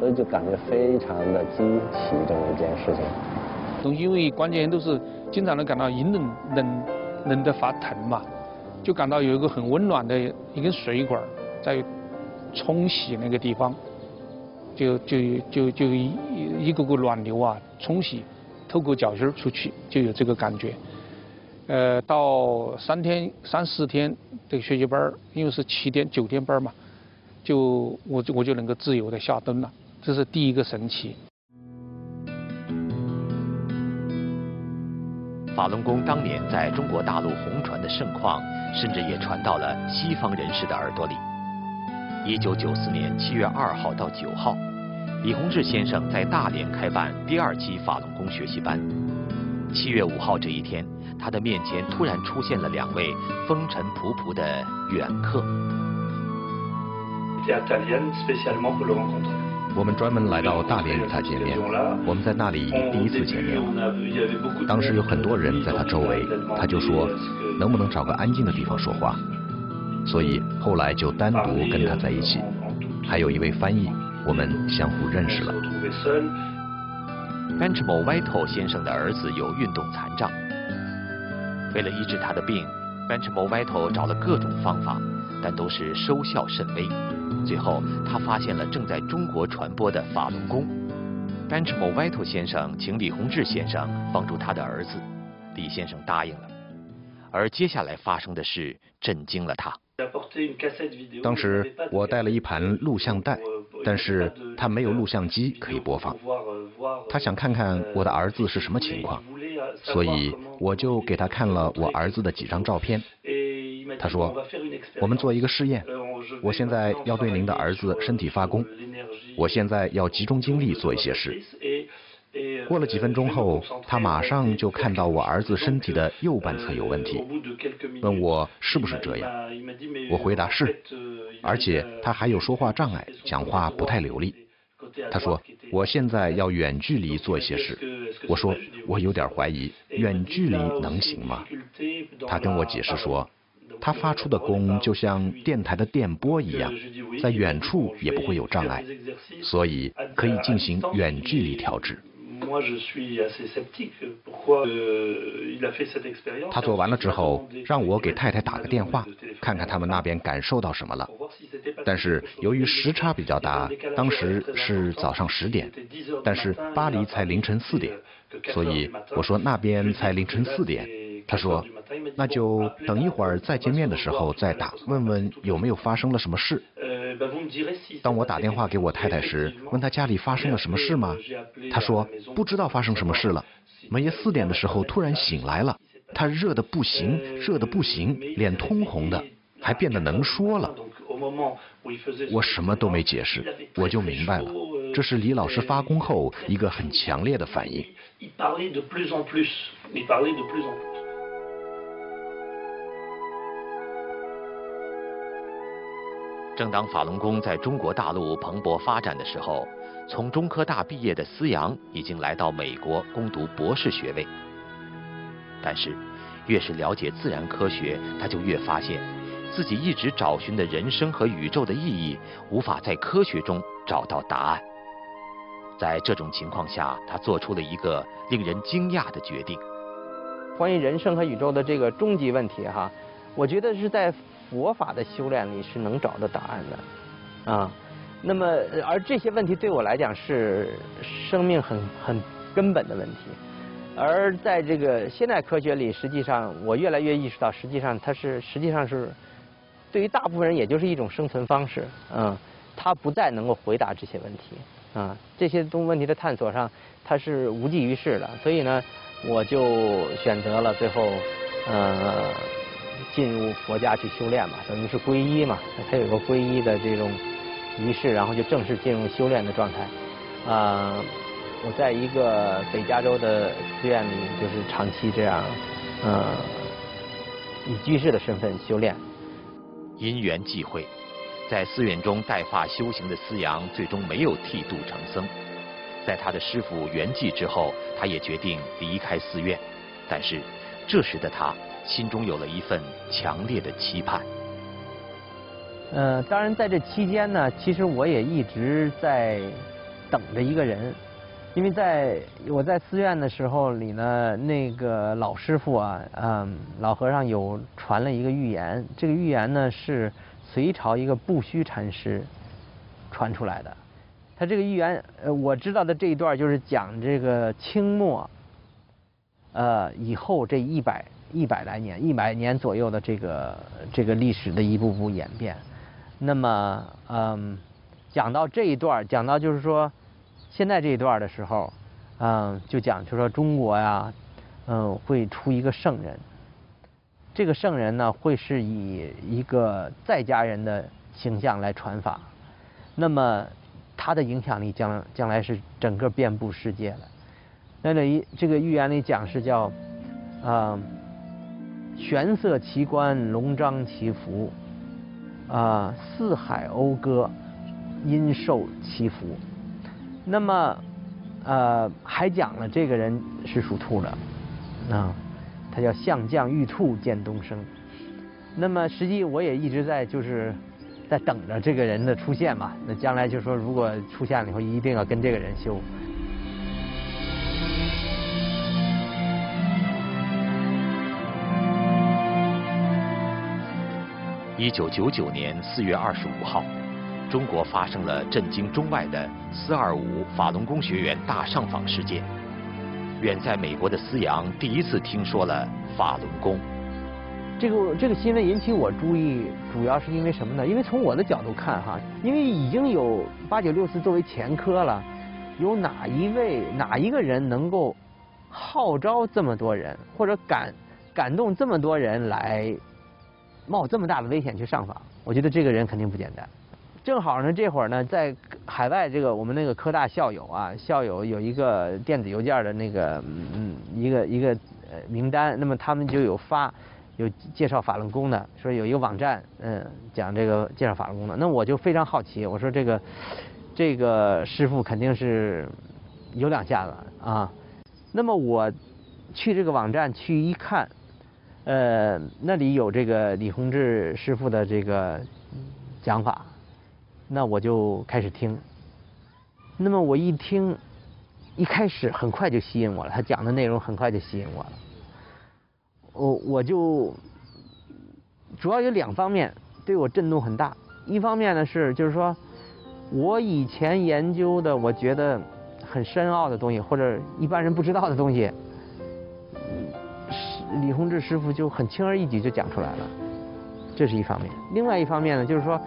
[0.00, 3.04] 所以就感觉非常的惊奇这么一件事情。
[3.80, 6.82] 东西因为关节炎都是经常能感到阴冷冷
[7.26, 8.22] 冷的发疼嘛，
[8.82, 10.18] 就感到有一个很温暖的
[10.52, 11.22] 一根水管
[11.62, 11.82] 在
[12.52, 13.72] 冲洗那个地方，
[14.74, 15.16] 就就
[15.48, 16.12] 就就一
[16.58, 18.24] 一个个暖流啊冲洗，
[18.74, 20.74] 透过脚心出去就有这个感觉。
[21.68, 24.12] 呃，到三天三四天
[24.48, 26.72] 这个学习班因为是七天九天班嘛，
[27.44, 29.70] 就我就我就能够自由的下蹲了，
[30.02, 31.14] 这是第一个神奇。
[35.54, 38.42] 法轮功当年在中国大陆红传的盛况，
[38.74, 41.14] 甚至也传到了西方人士的耳朵里。
[42.26, 44.56] 一九九四年七月二号到九号，
[45.24, 48.78] 李洪志先生在大连开办第二期法轮功学习班。
[49.72, 50.84] 七月五号这一天，
[51.18, 53.06] 他的面前突然出现了两位
[53.48, 54.44] 风尘仆仆的
[54.92, 55.42] 远客。
[59.74, 61.58] 我们专门来到大连与他见面，
[62.06, 63.58] 我们在那里第一次见面。
[64.68, 66.22] 当时有很多人在他周围，
[66.54, 67.08] 他就说
[67.58, 69.16] 能不能找个安静的地方说话，
[70.04, 72.40] 所以后来就单独跟他在一起，
[73.08, 73.90] 还有一位翻译，
[74.26, 75.52] 我们相互认识了。
[77.58, 80.30] Benjamin White 先生的儿子有运动残障，
[81.74, 82.66] 为了医治他的病
[83.08, 85.00] ，Benjamin White 找了各种方法，
[85.42, 86.88] 但都是收效甚微。
[87.46, 90.66] 最后，他发现了正在中国传播的法轮功。
[91.48, 94.96] Benjamin White 先生请李洪志先生帮助他的儿子，
[95.54, 96.48] 李先生答应了。
[97.30, 99.72] 而接下来发生的事震惊了他。
[101.22, 103.38] 当时我带了一盘录像带，
[103.84, 106.16] 但是他没有录像机可以播放。
[107.08, 109.22] 他想看看我的儿子是什么情况，
[109.82, 113.02] 所以我就给他看了我儿子的几张照片。
[113.98, 114.34] 他说
[115.00, 115.84] ：“我们做一个试验，
[116.42, 118.64] 我现在要对您的儿子身体发功，
[119.36, 121.40] 我现在要集中精力做一些事。”
[122.66, 127.22] 过了几分钟后，他马上就看到我儿子身体的右半侧有问题，
[128.02, 129.30] 问我是不是这样。
[130.10, 130.82] 我回答是，
[131.44, 134.34] 而且他还有说话障碍，讲话不太流利。
[135.10, 137.78] 他说：“我现在要远距离做一些事。”
[138.28, 141.44] 我说：“我有点怀疑，远距离能行吗？”
[142.26, 143.28] 他跟我解释说。
[143.80, 146.72] 他发出的功就像电台的电波一样，
[147.20, 148.82] 在远处也不会有障碍，
[149.42, 151.98] 所以可以进行远距离调制。
[156.50, 159.06] 他做完了之后，让我给太太打个电话，
[159.40, 161.08] 看看他们那边感受到什么了。
[161.84, 165.70] 但是由于时差比较大，当时是早上十点，
[166.22, 167.92] 但是巴黎才凌晨四点，
[168.52, 171.03] 所以我说那边才凌晨四点。
[171.26, 171.64] 他说
[172.16, 176.62] ：“那就等一会儿再见面的时候再打，问问有没有发生了什么事。”
[178.02, 181.16] 当我打电话给我太太时，问她家里发生了什么事吗？
[181.70, 183.44] 她说不知道发生什么事了。
[183.88, 185.78] 每夜四点的时候突然醒来了，
[186.12, 189.24] 她热的不行，热的不行，脸通红的，
[189.60, 190.74] 还变得能说了。
[192.32, 193.44] 我什么都没解释，
[193.76, 194.50] 我就明白了，
[194.92, 197.84] 这是李老师发功后一个很强烈的反应。
[206.56, 209.66] 正当法轮功在中国大陆蓬勃发展的时候，
[210.08, 214.24] 从中科大毕业的思阳已经来到美国攻读博士学位。
[215.60, 215.92] 但是，
[216.46, 219.00] 越是了解自然科学，他就越发现
[219.52, 222.16] 自己一直找寻的人生和宇宙的意义，
[222.50, 224.60] 无法在科学中找到答案。
[225.76, 229.58] 在这种情况下，他做出了一个令人惊讶的决定。
[230.56, 232.88] 关于人生和宇宙的这个终极问题，哈，
[233.34, 234.14] 我觉得是在。
[234.50, 237.70] 佛法的修炼里是能找到答案的，啊，
[238.22, 238.46] 那么
[238.86, 242.22] 而这些问题对我来讲是生命很很
[242.54, 243.16] 根本的问题，
[243.96, 249.08] 而在这个现代科学里，实际上我越来越意识到，实际上它是实际上是
[249.90, 252.36] 对于大部分人也就是一种生存方式，嗯，
[252.76, 254.56] 它不再能够回答这些问题，
[254.94, 256.70] 啊，这些东问题的探索上
[257.04, 258.82] 它是无济于事的，所以呢，
[259.26, 261.08] 我就选择了最后，
[261.68, 262.30] 呃。
[263.14, 265.58] 进入佛家去修炼嘛，等于是皈依嘛，
[265.90, 267.12] 他有个皈依的这种
[267.78, 270.52] 仪式，然后就正式进入修炼的状态。
[270.52, 271.02] 啊，
[271.64, 275.44] 我在一个北加州的寺院里，就是长期这样，
[276.02, 276.36] 呃，
[277.66, 278.94] 以居士的身份修炼。
[279.96, 280.86] 因缘际会，
[281.48, 285.26] 在寺院中带发修行的思阳，最终没有剃度成僧。
[286.04, 289.58] 在他的师傅圆寂之后，他也决定离开寺院。
[290.08, 290.40] 但是
[290.86, 291.54] 这时的他。
[291.86, 294.20] 心中有了一份强烈的期盼。
[295.92, 299.40] 呃，当然在这期间呢，其实我也一直在
[300.10, 300.92] 等着一个人。
[301.54, 302.18] 因为在
[302.48, 310.12] 我在寺院的时候里呢，那个老师傅啊，嗯，老和尚有传了一个预言，这个预言呢是
[310.52, 312.24] 隋朝一个不虚禅师
[313.12, 313.76] 传出来的。
[314.36, 318.28] 他这个预言，呃，我知道的这一段就是讲这个清末，
[319.52, 323.58] 呃，以后这一百一百来年、一百年左右的这个
[323.92, 325.56] 这个历史的一步步演变。
[326.18, 327.58] 那么，嗯，
[328.10, 329.92] 讲到这一段，讲到就是说。
[330.50, 331.72] 现在这一段的时候，
[332.18, 334.12] 嗯，就讲就说中国呀，
[334.68, 336.16] 嗯，会出一个圣人。
[337.34, 342.20] 这个圣人呢，会是以一个在家人的形象来传法。
[342.94, 343.44] 那么，
[343.96, 347.00] 他的影响力将将来是整个遍布世界的。
[347.82, 349.72] 那这一这个预言里讲是叫，
[350.44, 350.80] 嗯，
[351.96, 354.50] 玄色奇观，龙章祈福，
[355.48, 357.30] 啊，四海讴歌，
[358.04, 359.26] 因受其福。
[360.24, 360.76] 那么，
[361.44, 364.08] 呃，还讲了这个人是属兔的，
[364.90, 365.14] 啊，
[365.70, 367.58] 他叫相将玉兔见东升。
[368.56, 370.54] 那么实际我也一直在就是
[371.08, 372.72] 在等着这个人的出现嘛。
[372.86, 375.80] 那将来就说如果出现了以后，一定要跟这个人修。
[384.56, 386.62] 一九九九年四月二十五号。
[387.28, 392.22] 中国发生了震惊中外的“四二五”法轮功学员大上访事件。
[393.20, 396.56] 远在美国的思阳第一次听说了法轮功。
[397.58, 400.64] 这个这个新闻引起我注意，主要是因为什么呢？
[400.64, 405.02] 因为从我的角度看哈，因为已经有八九六四作为前科了，
[405.58, 407.96] 有哪一位哪一个人能够
[408.48, 410.72] 号召这么多人，或者感
[411.12, 412.72] 感动这么多人来
[413.66, 414.96] 冒这么大的危险去上访？
[415.24, 416.48] 我觉得这个人肯定不简单。
[417.02, 423.22] 正好呢，这会儿呢，在海外这个我们那个科大校友啊，校友有一个电子邮件的那个
[423.54, 424.48] 嗯一个一个
[424.90, 426.72] 呃名单，那么他们就有发
[427.16, 433.00] 有介绍法轮功的，说有一个网站嗯讲这个介绍法轮功的，那我就非常好奇，我说这个
[433.74, 435.68] 这个师傅肯定是
[436.32, 437.52] 有两下子啊，
[438.12, 438.72] 那么我
[439.34, 440.88] 去这个网站去一看，
[441.64, 445.20] 呃那里有这个李洪志师傅的这个
[446.02, 446.44] 讲法。
[447.26, 448.56] 那我就开始听。
[449.78, 450.76] 那么我一听，
[451.56, 454.72] 一开始很快就吸引我了，他讲的内容很快就吸引我了。
[456.12, 457.12] 我我就
[458.60, 459.52] 主要有两方面
[459.86, 460.76] 对我震动很大。
[461.06, 462.36] 一方面呢是就是说，
[463.10, 465.40] 我以前研究的我觉得
[465.84, 468.50] 很深奥的东西，或者一般人不知道的东西，
[470.80, 473.06] 李洪志师傅就很轻而易举就讲出来了。
[473.96, 474.50] 这是一方面。
[474.72, 475.80] 另外一方面呢，就是说。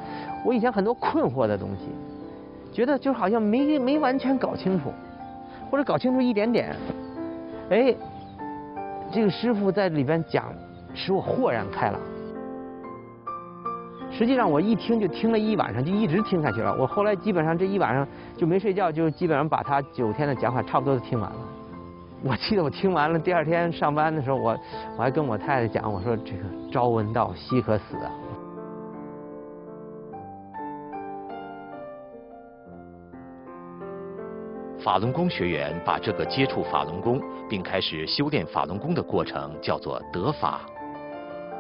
[0.45, 1.89] 我以前很多困惑的东西，
[2.71, 4.93] 觉得就好像没没完全搞清楚，
[5.69, 6.73] 或者搞清楚一点点，
[7.69, 7.93] 哎，
[9.11, 10.45] 这个师傅在里边讲，
[10.93, 11.99] 使我豁然开朗。
[14.09, 16.73] 实际上我一听就听了一晚上，就一直听下去了。
[16.79, 21.37] 我后来基本上这一晚上就没睡觉，就基本上把他九天的讲法差不多都听完了。
[22.23, 24.57] 我记得我听完了，第二天上班的时候，我
[24.97, 28.11] 我还跟我太太讲，我说这个朝闻道，夕可死啊。
[34.79, 40.61] 法轮功学员把这个接触法轮功并开始修炼法轮功的过程叫做得法。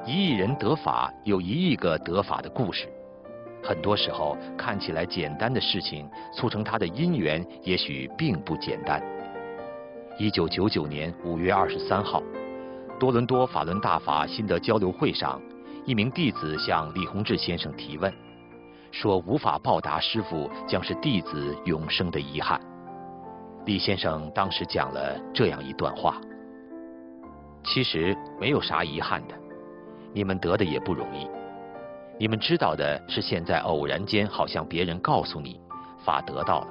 [0.05, 2.87] 一亿人得法，有一亿个得法的故事。
[3.61, 9.03] 很多时候看起来简单的事情，促成它的因缘也许并不简单。
[10.19, 12.23] 一九九九年五月二十三号，
[12.99, 15.39] 多伦多法轮大法心得交流会上，
[15.85, 18.11] 一名弟子向李洪志先生提问，
[18.91, 22.59] 说无法报答师傅，将是弟子永生的遗憾。
[23.65, 26.19] 李先生当时讲了这样一段话：
[27.63, 29.35] 其实没有啥遗憾的，
[30.13, 31.29] 你们得的也不容易。
[32.17, 35.61] 你们知道的是，现在偶然间好像别人告诉你
[36.03, 36.67] 法得到了，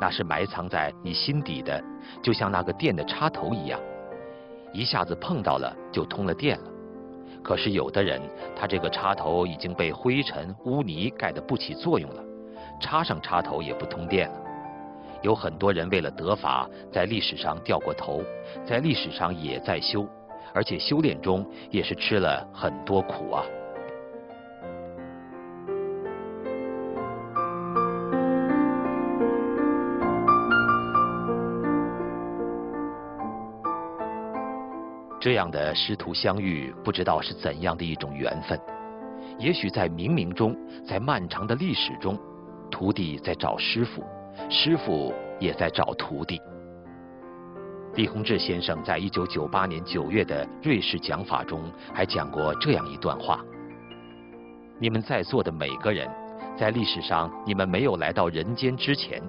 [0.00, 1.82] 那是埋藏在你心底的，
[2.22, 3.80] 就像那个电的插头一样，
[4.72, 6.64] 一下子碰到了就通了电了。
[7.42, 8.20] 可是有的人，
[8.54, 12.22] 他这个插头已经被灰尘污泥盖得不起作用了，
[12.80, 14.40] 插上插头也不通电了。
[15.22, 18.22] 有很多人为了得法，在历史上掉过头，
[18.66, 20.06] 在历史上也在修，
[20.52, 23.44] 而且修炼中也是吃了很多苦啊。
[35.20, 38.58] 这样的师徒相遇，不知道是怎样的一种缘分。
[39.38, 42.18] 也许在冥冥中，在漫长的历史中，
[42.70, 44.02] 徒弟在找师傅。
[44.48, 46.40] 师傅也在找徒弟。
[47.96, 53.44] 李洪志先生在一九九八年九月的瑞士讲法中，还讲过这样一段话：
[54.78, 56.08] 你们在座的每个人，
[56.56, 59.22] 在历史上你们没有来到人间之前，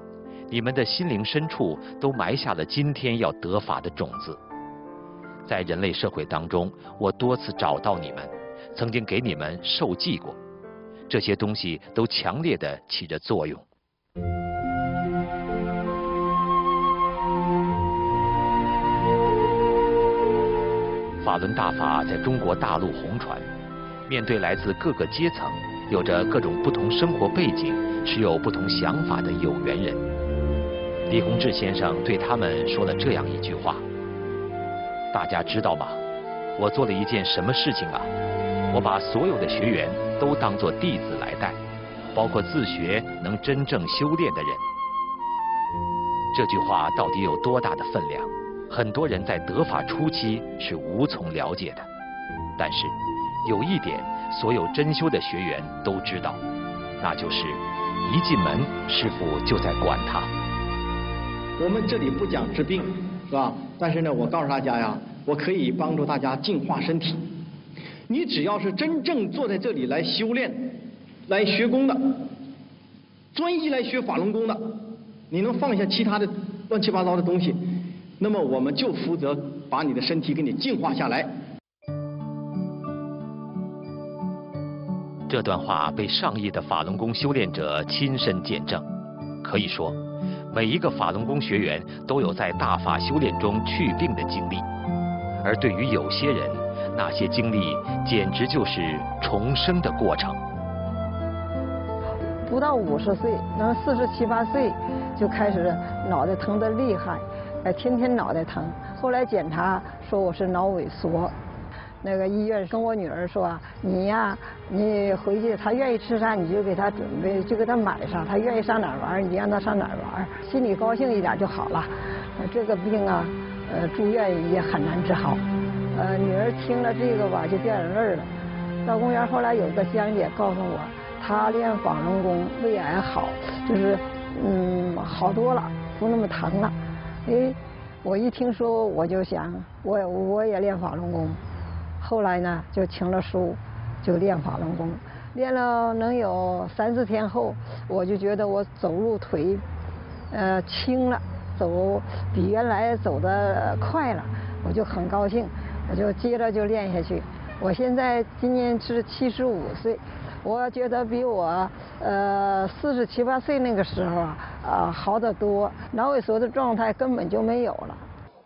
[0.49, 4.37] 你们的心灵深处都埋下了今天要得法的种子。
[5.51, 8.25] 在人类社会当中，我多次找到你们，
[8.73, 10.33] 曾经给你们受记过，
[11.09, 13.59] 这些东西都强烈的起着作用。
[21.25, 23.37] 法轮大法在中国大陆红传，
[24.09, 25.51] 面对来自各个阶层、
[25.91, 27.75] 有着各种不同生活背景、
[28.05, 29.93] 持有不同想法的有缘人，
[31.09, 33.75] 李洪志先生对他们说了这样一句话
[35.14, 35.88] ：“大家知道吗？
[36.59, 38.01] 我做了一件什么事情啊？
[38.74, 39.89] 我把所有的学员
[40.20, 41.53] 都当作弟子来带，
[42.14, 44.51] 包括自学能真正修炼的人。”
[46.38, 48.24] 这句话到底有多大的分量？
[48.70, 51.82] 很多人在得法初期是无从了解的，
[52.57, 52.86] 但是
[53.49, 54.01] 有一点，
[54.41, 56.34] 所有真修的学员都知道，
[57.01, 57.43] 那就是
[58.14, 60.22] 一进门，师傅就在管他。
[61.59, 62.82] 我们这里不讲治病，
[63.28, 63.51] 是吧？
[63.82, 67.15] 但是呢，我告诉大家呀，我可以帮助大家净化身体。
[68.07, 70.53] 你只要是真正坐在这里来修炼、
[71.29, 71.97] 来学功的，
[73.34, 74.55] 专一来学法轮功的，
[75.32, 76.29] 你能放下其他的
[76.69, 77.55] 乱七八糟的东西。
[78.19, 79.36] 那么我们就负责
[79.67, 81.27] 把你的身体给你净化下来。
[85.27, 88.79] 这段话被上亿的法轮功修炼者亲身见证，
[89.43, 89.91] 可以说，
[90.53, 94.57] 每一个法轮功学员都有在大法修炼中去病的经历，
[95.45, 96.49] 而对于有些人，
[96.97, 97.73] 那些经历
[98.05, 100.35] 简直就是重生的过程。
[102.49, 104.73] 不到五十岁，能四十七八岁
[105.17, 105.73] 就开始
[106.09, 107.17] 脑袋疼得厉害。
[107.63, 108.61] 哎，天天脑袋疼，
[109.01, 111.31] 后来检查说我是脑萎缩。
[112.03, 114.35] 那个医院跟我女儿说：“你呀，
[114.69, 118.25] 你回去，她愿意吃啥你就给她准备，就给她买上。
[118.25, 121.83] 她愿意上哪儿玩，你就让她上哪儿玩，心里高兴一点就好了。
[122.51, 123.23] 这个病啊，
[123.71, 125.37] 呃，住院也很难治好。
[125.97, 128.23] 呃，女儿听了这个吧，就掉眼泪了。
[128.87, 130.79] 到公园后来有个香姐告诉我，
[131.21, 133.29] 她练法轮功胃癌好，
[133.69, 133.95] 就是
[134.43, 135.61] 嗯好多了，
[135.99, 136.71] 不那么疼了。”
[137.29, 137.53] 哎，
[138.01, 141.29] 我一听说我就想，我我也练法轮功。
[142.12, 143.55] 后来呢，就请了书，
[144.03, 144.89] 就练法轮功。
[145.36, 147.55] 练了能有三四天后，
[147.88, 149.57] 我就觉得我走路腿，
[150.34, 151.18] 呃，轻了，
[151.57, 152.01] 走
[152.34, 154.22] 比原来走的快了，
[154.68, 155.47] 我就很高兴，
[155.89, 157.24] 我就接着就练下去。
[157.62, 159.97] 我现在今年是七十五岁。
[160.43, 161.70] 我觉得比我
[162.01, 164.38] 呃四十七八岁那个时候啊
[164.70, 167.95] 啊好得多，脑萎缩的状态根本就没有了。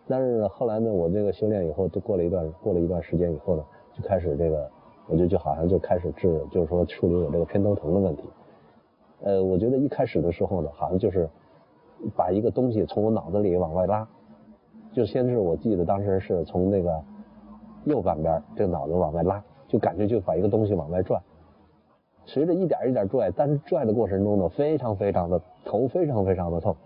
[0.08, 4.70] 但是后来呢，我这个修炼以后，就过了一段过了一段时间以后呢，就开始这个，
[5.08, 8.22] 我就就好像就开始治，就是说处理我这个偏头疼的问题。
[9.22, 11.28] 呃，我觉得一开始的时候呢，好像就是
[12.14, 14.06] 把一个东西从我脑子里往外拉，
[14.92, 17.02] 就先是我记得当时是从那个
[17.84, 21.20] 右半边这个脑子往外拉，就感觉就把一个东西往外转。
[22.26, 26.76] 随着一点一点拽，但是拽的过程中呢，非常非常的头非常非常的痛，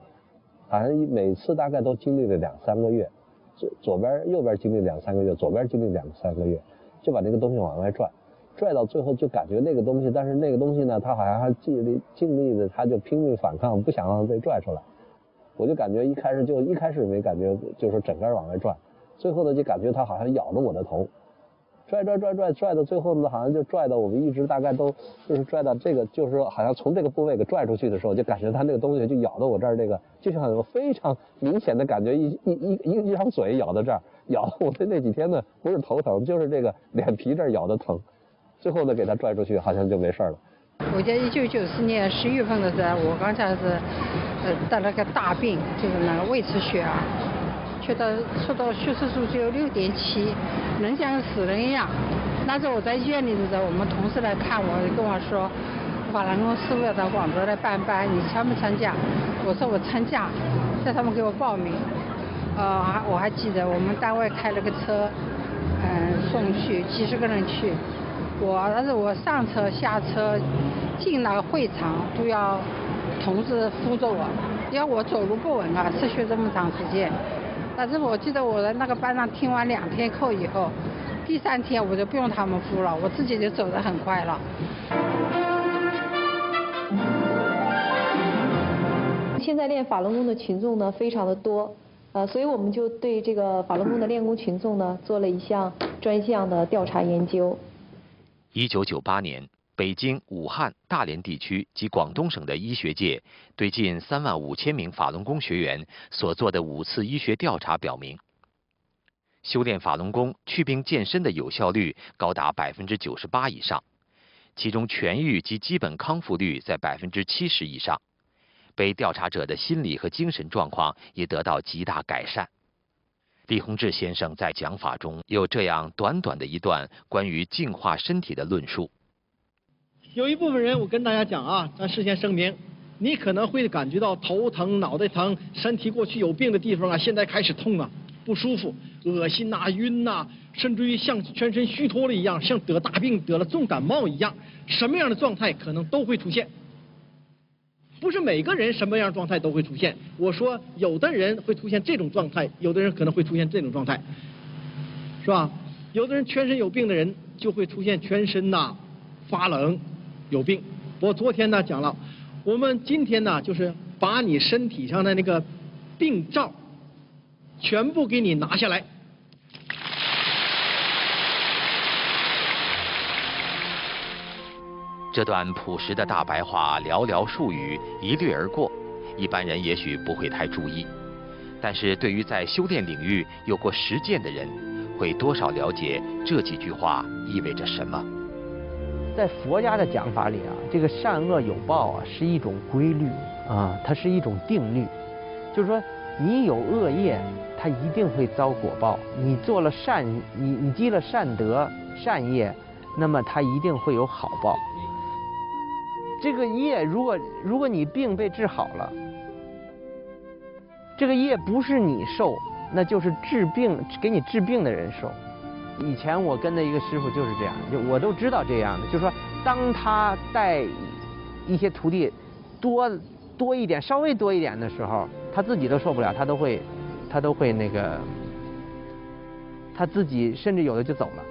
[0.71, 3.11] 好像每次大概都经历了两三个月，
[3.57, 6.59] 左左边右边经历两三个月，左边经历两三个月，
[7.03, 8.09] 就把那个东西往外拽，
[8.55, 14.81] 拽到最后就感觉那个东西，但是那个东西呢，它好像还尽力尽力的，它就拼命反抗，不想让它被拽出来。
[15.57, 18.73] 我就感觉一开始就一开始没感觉，就是整个往外拽，
[19.19, 21.09] 最后呢就感觉它好像咬着我的头。
[21.91, 24.95] 拽拽拽拽拽到最后呢，好像就拽到我们一直大概都
[25.29, 37.99] 就是拽到这个，就是说好像从这个部位给拽出去的时候，就感觉它那个东西就咬到我这儿，这个就像有非常明显的感觉，一一一一一张嘴咬到这儿，咬我的那几天呢，不是头疼，就是这个脸皮这儿咬的疼。
[38.61, 40.39] 最后呢，给它拽出去，好像就没事了。
[40.97, 43.67] 我在一九九四年十月份的时候，我刚才是
[44.45, 47.03] 呃得了个大病，就是那个胃出血啊。
[47.81, 50.35] 觉得测到血色素只有六点七，
[50.81, 51.89] 能像死人一样。
[52.47, 55.51] 那时候我在医院里的时候，我们同事来看我，跟我说，
[56.13, 58.93] 法轮功师傅要到广州来办班，你参不参加？
[59.47, 60.29] 我说我参加，
[60.85, 61.73] 叫他们给我报名。
[62.57, 65.09] 呃，我还记得我们单位开了个车，
[65.83, 67.73] 嗯，送去几十个人去。
[68.41, 70.39] 我但是我上车下车
[70.99, 72.59] 进那个会场都要
[73.23, 74.27] 同事扶着我，
[74.71, 77.11] 因为我走路不稳啊，持续这么长时间。
[77.83, 80.69] 但是我记得我在那个班上听完两天课以后，
[81.27, 84.39] 第三天我就不用他们扶了，我自己就走得很快了。
[89.41, 91.75] 现在练法轮功的群众呢非常的多，
[92.13, 95.73] 呃，所以我们就对这个法轮功的练功群众呢做了一项
[96.03, 97.59] 专项的调查研究。
[98.53, 99.43] 一九九八年，
[99.81, 103.23] 北京、武汉、大连地区及广东省的医学界
[103.57, 108.19] 对近三万五千名法轮功学员所做的五次医学调查表明，
[109.43, 113.83] 修炼法轮功祛病健身的有效率高达百分之九十八以上，
[114.55, 117.99] 其中痊愈及基本康复率在百分之七十以上。
[118.75, 122.47] 被调查者的心理和精神状况也得到极大改善。
[123.47, 128.91] 李洪志先生在讲法中有这样短短的一段关于净化身体的论述。
[130.15, 132.53] 有一部分人，我跟大家讲啊，咱事先声明，
[132.99, 137.89] 你可能会感觉到头疼、脑袋疼，身体过去有病的地方啊，现在开始痛啊，
[138.25, 144.35] 不舒服、恶心呐、晕呐，甚至于像全身虚脱了一样，像得大病、得了重感冒一样，
[144.67, 146.49] 什么样的状态可能都会出现。
[148.01, 149.95] 不是每个人什么样状态都会出现。
[150.17, 154.03] 我说，有的人会出现这种状态，有的人可能会出现这种状态，
[155.23, 155.49] 是吧？
[155.93, 158.77] 有的人全身有病的人就会出现全身呐
[159.29, 159.79] 发冷，
[160.31, 160.63] 有病。
[160.99, 161.95] 我昨天呢讲了，
[162.45, 165.43] 我们今天呢就是把你身体上的那个
[165.99, 166.51] 病灶
[167.61, 168.83] 全部给你拿下来。
[175.13, 178.71] 这段朴实的大白话，寥寥数语，一掠而过，
[179.19, 180.87] 一般人也许不会太注意。
[181.61, 184.49] 但是对于在修炼领域有过实践的人，
[184.97, 188.20] 会多少了解这几句话意味着什么。
[189.21, 193.07] 在佛家的讲法里啊，这个善恶有报啊，是一种规律
[193.47, 194.87] 啊，它是一种定律。
[195.55, 195.79] 就是说，
[196.19, 197.21] 你有恶业，
[197.59, 201.69] 它一定会遭果报；你做了善，你你积了善德、
[202.03, 202.51] 善业，
[202.97, 204.57] 那么它一定会有好报。
[206.23, 208.91] 这个业，如果如果你病被治好了，
[210.97, 212.35] 这个业不是你受，
[212.73, 215.11] 那就是治病给你治病的人受。
[215.81, 219.13] 以前我跟的一个师傅就是这样，就我都知道这样的，就是说，
[219.45, 220.63] 当他带
[221.47, 222.13] 一些徒弟
[222.61, 222.91] 多
[223.39, 226.63] 多一点，稍微多一点的时候，他自己都受不了，他都会
[227.11, 227.99] 他都会那个，
[229.75, 231.23] 他自己甚至有的就走了。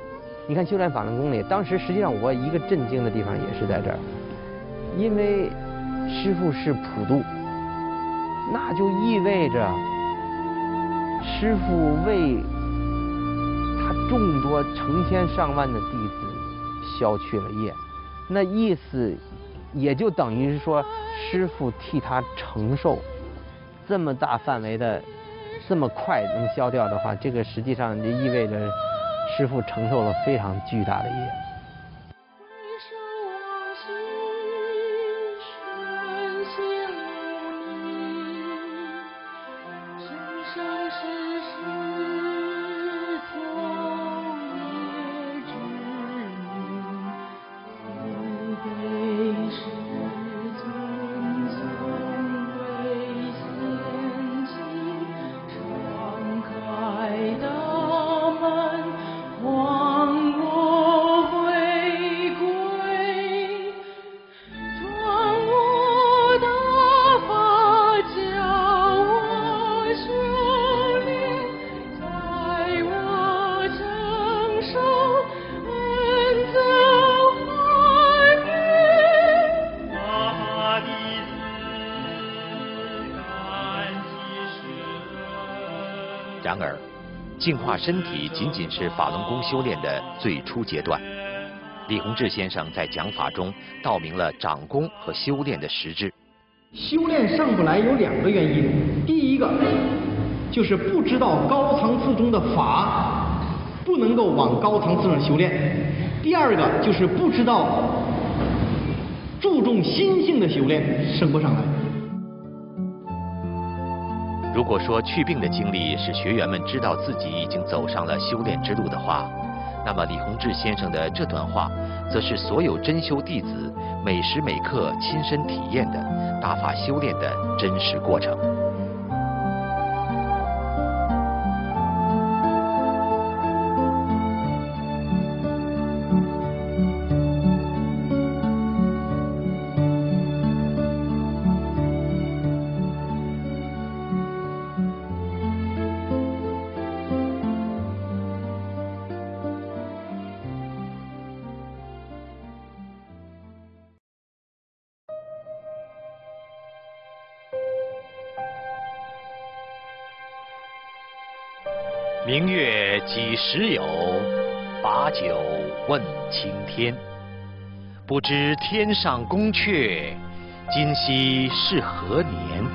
[0.48, 3.98] 你看修炼法轮功里，当时实际上我一个震惊的地方也是在这儿。
[4.98, 5.48] 因为
[6.10, 7.22] 师傅是普渡，
[8.52, 9.72] 那就意味着
[11.24, 12.44] 师傅为
[14.10, 17.72] 众多成千上万的弟子消去了业，
[18.28, 19.16] 那意思
[19.72, 20.84] 也就等于是说，
[21.16, 22.98] 师傅替他承受
[23.88, 25.00] 这么大范围的、
[25.68, 28.68] 这么快能消掉的话，这个实际上就意味着
[29.38, 31.32] 师傅承受了非常巨大的业。
[87.40, 91.02] 净化身体仅仅是法轮功修炼的最初阶段。
[91.88, 96.14] 李洪志先生在讲法中道明了长功和修炼的实质。
[96.74, 98.70] 修炼上不来有两个原因，
[99.08, 99.50] 第一个
[100.52, 103.42] 就是不知道高层次中的法，
[103.86, 105.50] 不能够往高层次上修炼；
[106.22, 107.90] 第二个就是不知道
[109.40, 111.62] 注重心性的修炼，升不上来。
[114.60, 119.26] 如果说去病的经历使学员们知道自己已经走上了修炼之路的话，
[119.86, 121.72] 那么李洪志先生的这段话，
[122.12, 128.38] 则是所有真修弟子每时每刻亲身体验的打法修炼的真实过程。
[162.28, 163.82] 明月几时有？
[164.84, 165.42] 把酒
[165.88, 166.94] 问青天。
[168.06, 170.14] 不知天上宫阙，
[170.70, 172.66] 今夕是何年？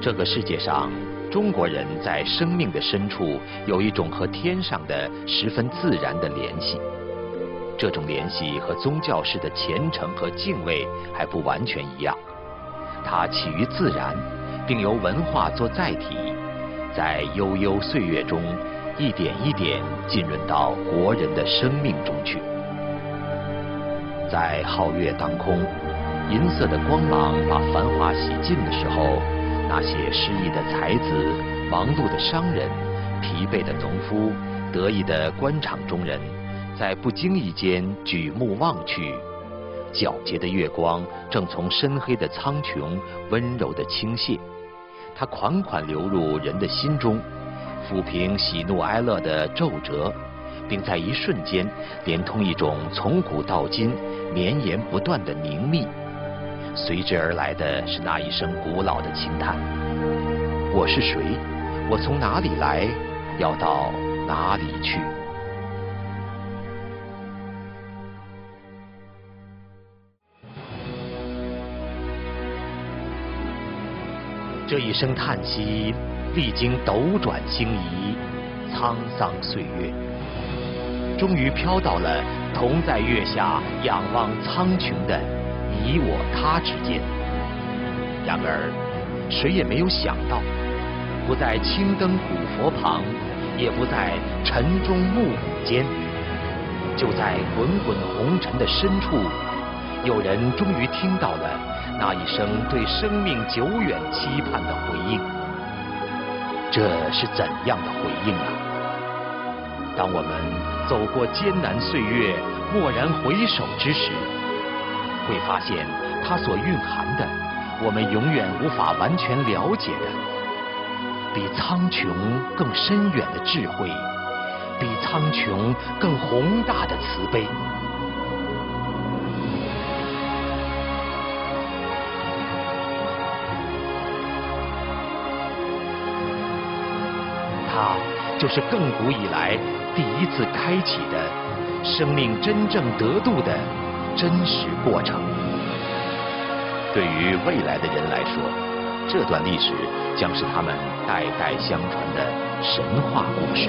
[0.00, 0.90] 这个世界上，
[1.30, 6.80] 中国人在生命的深处有一种和天上的十分自然的联系。
[7.78, 12.16] 这种联系和宗教式的虔诚和敬畏还不完全一样。
[13.04, 14.16] 它起于自然，
[14.66, 16.16] 并由文化做载体，
[16.94, 18.40] 在悠悠岁月中
[18.98, 22.38] 一点一点浸润到国人的生命中去。
[24.30, 25.58] 在皓月当空，
[26.30, 29.20] 银色的光芒把繁华洗尽的时候，
[29.68, 31.12] 那些失意的才子、
[31.70, 32.68] 忙碌的商人、
[33.20, 34.32] 疲惫的农夫、
[34.72, 36.18] 得意的官场中人，
[36.78, 39.14] 在不经意间举目望去。
[39.92, 42.98] 皎洁的月光正从深黑的苍穹
[43.30, 44.38] 温柔地倾泻，
[45.14, 47.20] 它款款流入人的心中，
[47.88, 50.12] 抚平喜怒哀乐的皱褶，
[50.68, 51.68] 并在一瞬间
[52.04, 53.94] 连通一种从古到今
[54.32, 55.86] 绵延不断的凝密。
[56.74, 59.58] 随之而来的是那一声古老的轻叹
[60.72, 61.16] ：“我是谁？
[61.90, 62.88] 我从哪里来？
[63.38, 63.92] 要到
[64.26, 64.98] 哪里去？”
[74.72, 75.94] 这一声叹息，
[76.34, 78.16] 历经斗转星移，
[78.72, 79.92] 沧桑岁月，
[81.18, 85.20] 终于飘到了同在月下仰望苍穹的
[85.68, 87.02] 你我他之间。
[88.26, 88.72] 然而，
[89.28, 90.40] 谁也没有想到，
[91.26, 93.02] 不在青灯古佛旁，
[93.58, 95.84] 也不在晨钟暮鼓间，
[96.96, 99.18] 就在滚滚红尘的深处，
[100.02, 101.60] 有人终于听到了。
[101.98, 105.20] 那一声对生命久远期盼的回应，
[106.70, 108.48] 这是怎样的回应啊？
[109.96, 110.30] 当我们
[110.88, 112.34] 走过艰难岁月，
[112.74, 114.10] 蓦然回首之时，
[115.28, 115.86] 会发现
[116.24, 117.28] 它所蕴含的，
[117.84, 120.06] 我们永远无法完全了解的，
[121.34, 122.08] 比苍穹
[122.56, 123.88] 更深远的智慧，
[124.80, 127.46] 比苍穹更宏大的慈悲。
[138.42, 139.56] 就是亘古以来
[139.94, 143.56] 第一次开启的生命真正得度的
[144.16, 145.20] 真实过程。
[146.92, 148.42] 对于未来的人来说，
[149.08, 149.70] 这段历史
[150.16, 150.74] 将是他们
[151.06, 152.26] 代代相传的
[152.60, 152.82] 神
[153.12, 153.68] 话故事。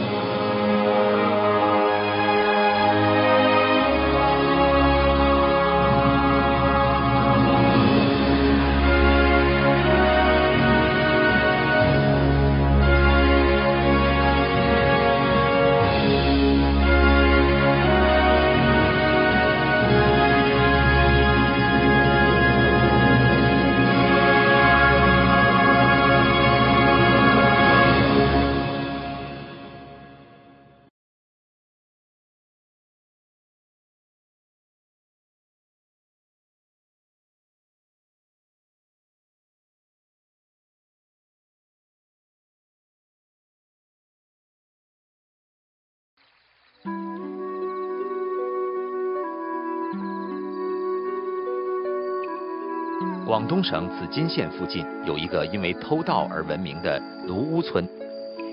[53.33, 57.83] 广东省紫金县附近有一个因为偷盗而闻名的卢屋村。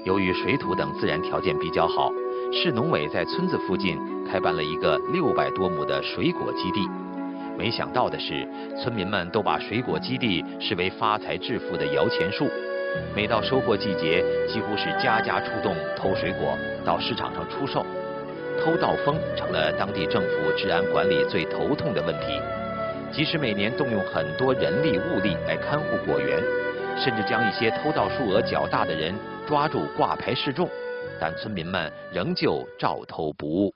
[0.06, 2.10] 由于水土等自然条件比较好，
[2.50, 6.88] 市农委在村子附近开办了一个六百多亩的水果基地。
[7.58, 8.48] 没想到的是，
[8.82, 12.48] 村民们都把水果基地视为发财致富的摇钱树。
[13.14, 16.56] 每到收获季节，几乎是家家出动偷水果
[16.86, 17.84] 到市场上出售。
[18.58, 22.59] 偷盗风成了当地政府治安管理最头痛的问题。
[23.12, 26.40] 即使每年动用很多人力物力来看护果园，
[26.96, 29.14] 甚至将一些偷盗数额较大的人
[29.46, 30.68] 抓住挂牌示众，
[31.20, 33.74] 但村民们仍旧照偷不误。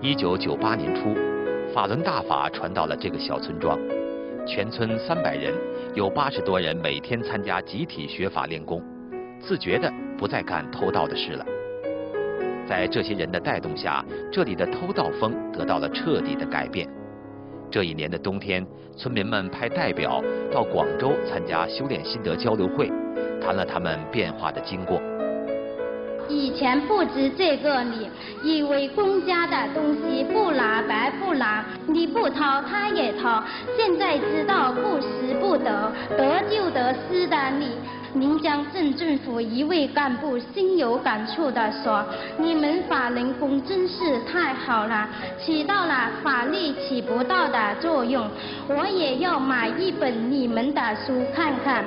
[0.00, 1.14] 一九九八年初，
[1.74, 3.78] 法轮大法传到了这个小村庄，
[4.46, 5.52] 全村三百人，
[5.94, 8.82] 有八十多人每天参加集体学法练功，
[9.40, 11.44] 自觉的不再干偷盗的事了。
[12.66, 16.88] 在这些人的带动下，这里的偷盗风得到了彻底的改变。
[17.70, 18.64] 这一年的冬天，
[18.96, 22.90] 村民们派代表到广州参加修炼心得交流会，
[23.40, 25.00] 谈了他们变化的经过。
[26.26, 28.08] 以前不知这个理，
[28.42, 33.44] 以为公家的东西不拿白不拿，你不掏他也掏。
[33.76, 37.72] 现在知道不时不得，得就得失的你。
[38.16, 42.06] 宁江镇政府一位干部心有感触地说
[42.38, 48.24] ：“你们法轮功真是太好了，起到了法律起不到的作用。
[48.68, 51.84] 我也要买一本你们的书看看。”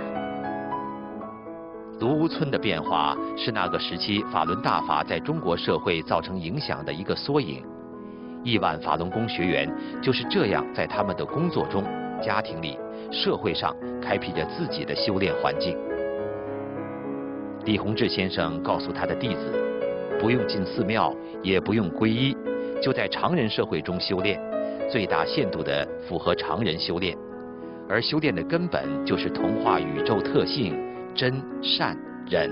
[2.02, 7.64] 卢屋村的变化是那个时期法轮大法在中国社会造成影响的一个缩影。
[8.44, 11.86] 亿万法轮功学员就是这样在他们的工作中、
[12.22, 12.78] 家庭里、
[13.14, 15.78] 社会上开辟着自己的修炼环境。
[17.66, 19.52] 李洪志先生告诉他的弟子，
[20.20, 22.36] 不用进寺庙，也不用皈依，
[22.82, 24.40] 就在常人社会中修炼，
[24.90, 27.18] 最大限度地符合常人修炼。
[27.90, 30.78] 而修炼的根本就是同化宇宙特性
[31.16, 31.98] 真善
[32.30, 32.50] 忍。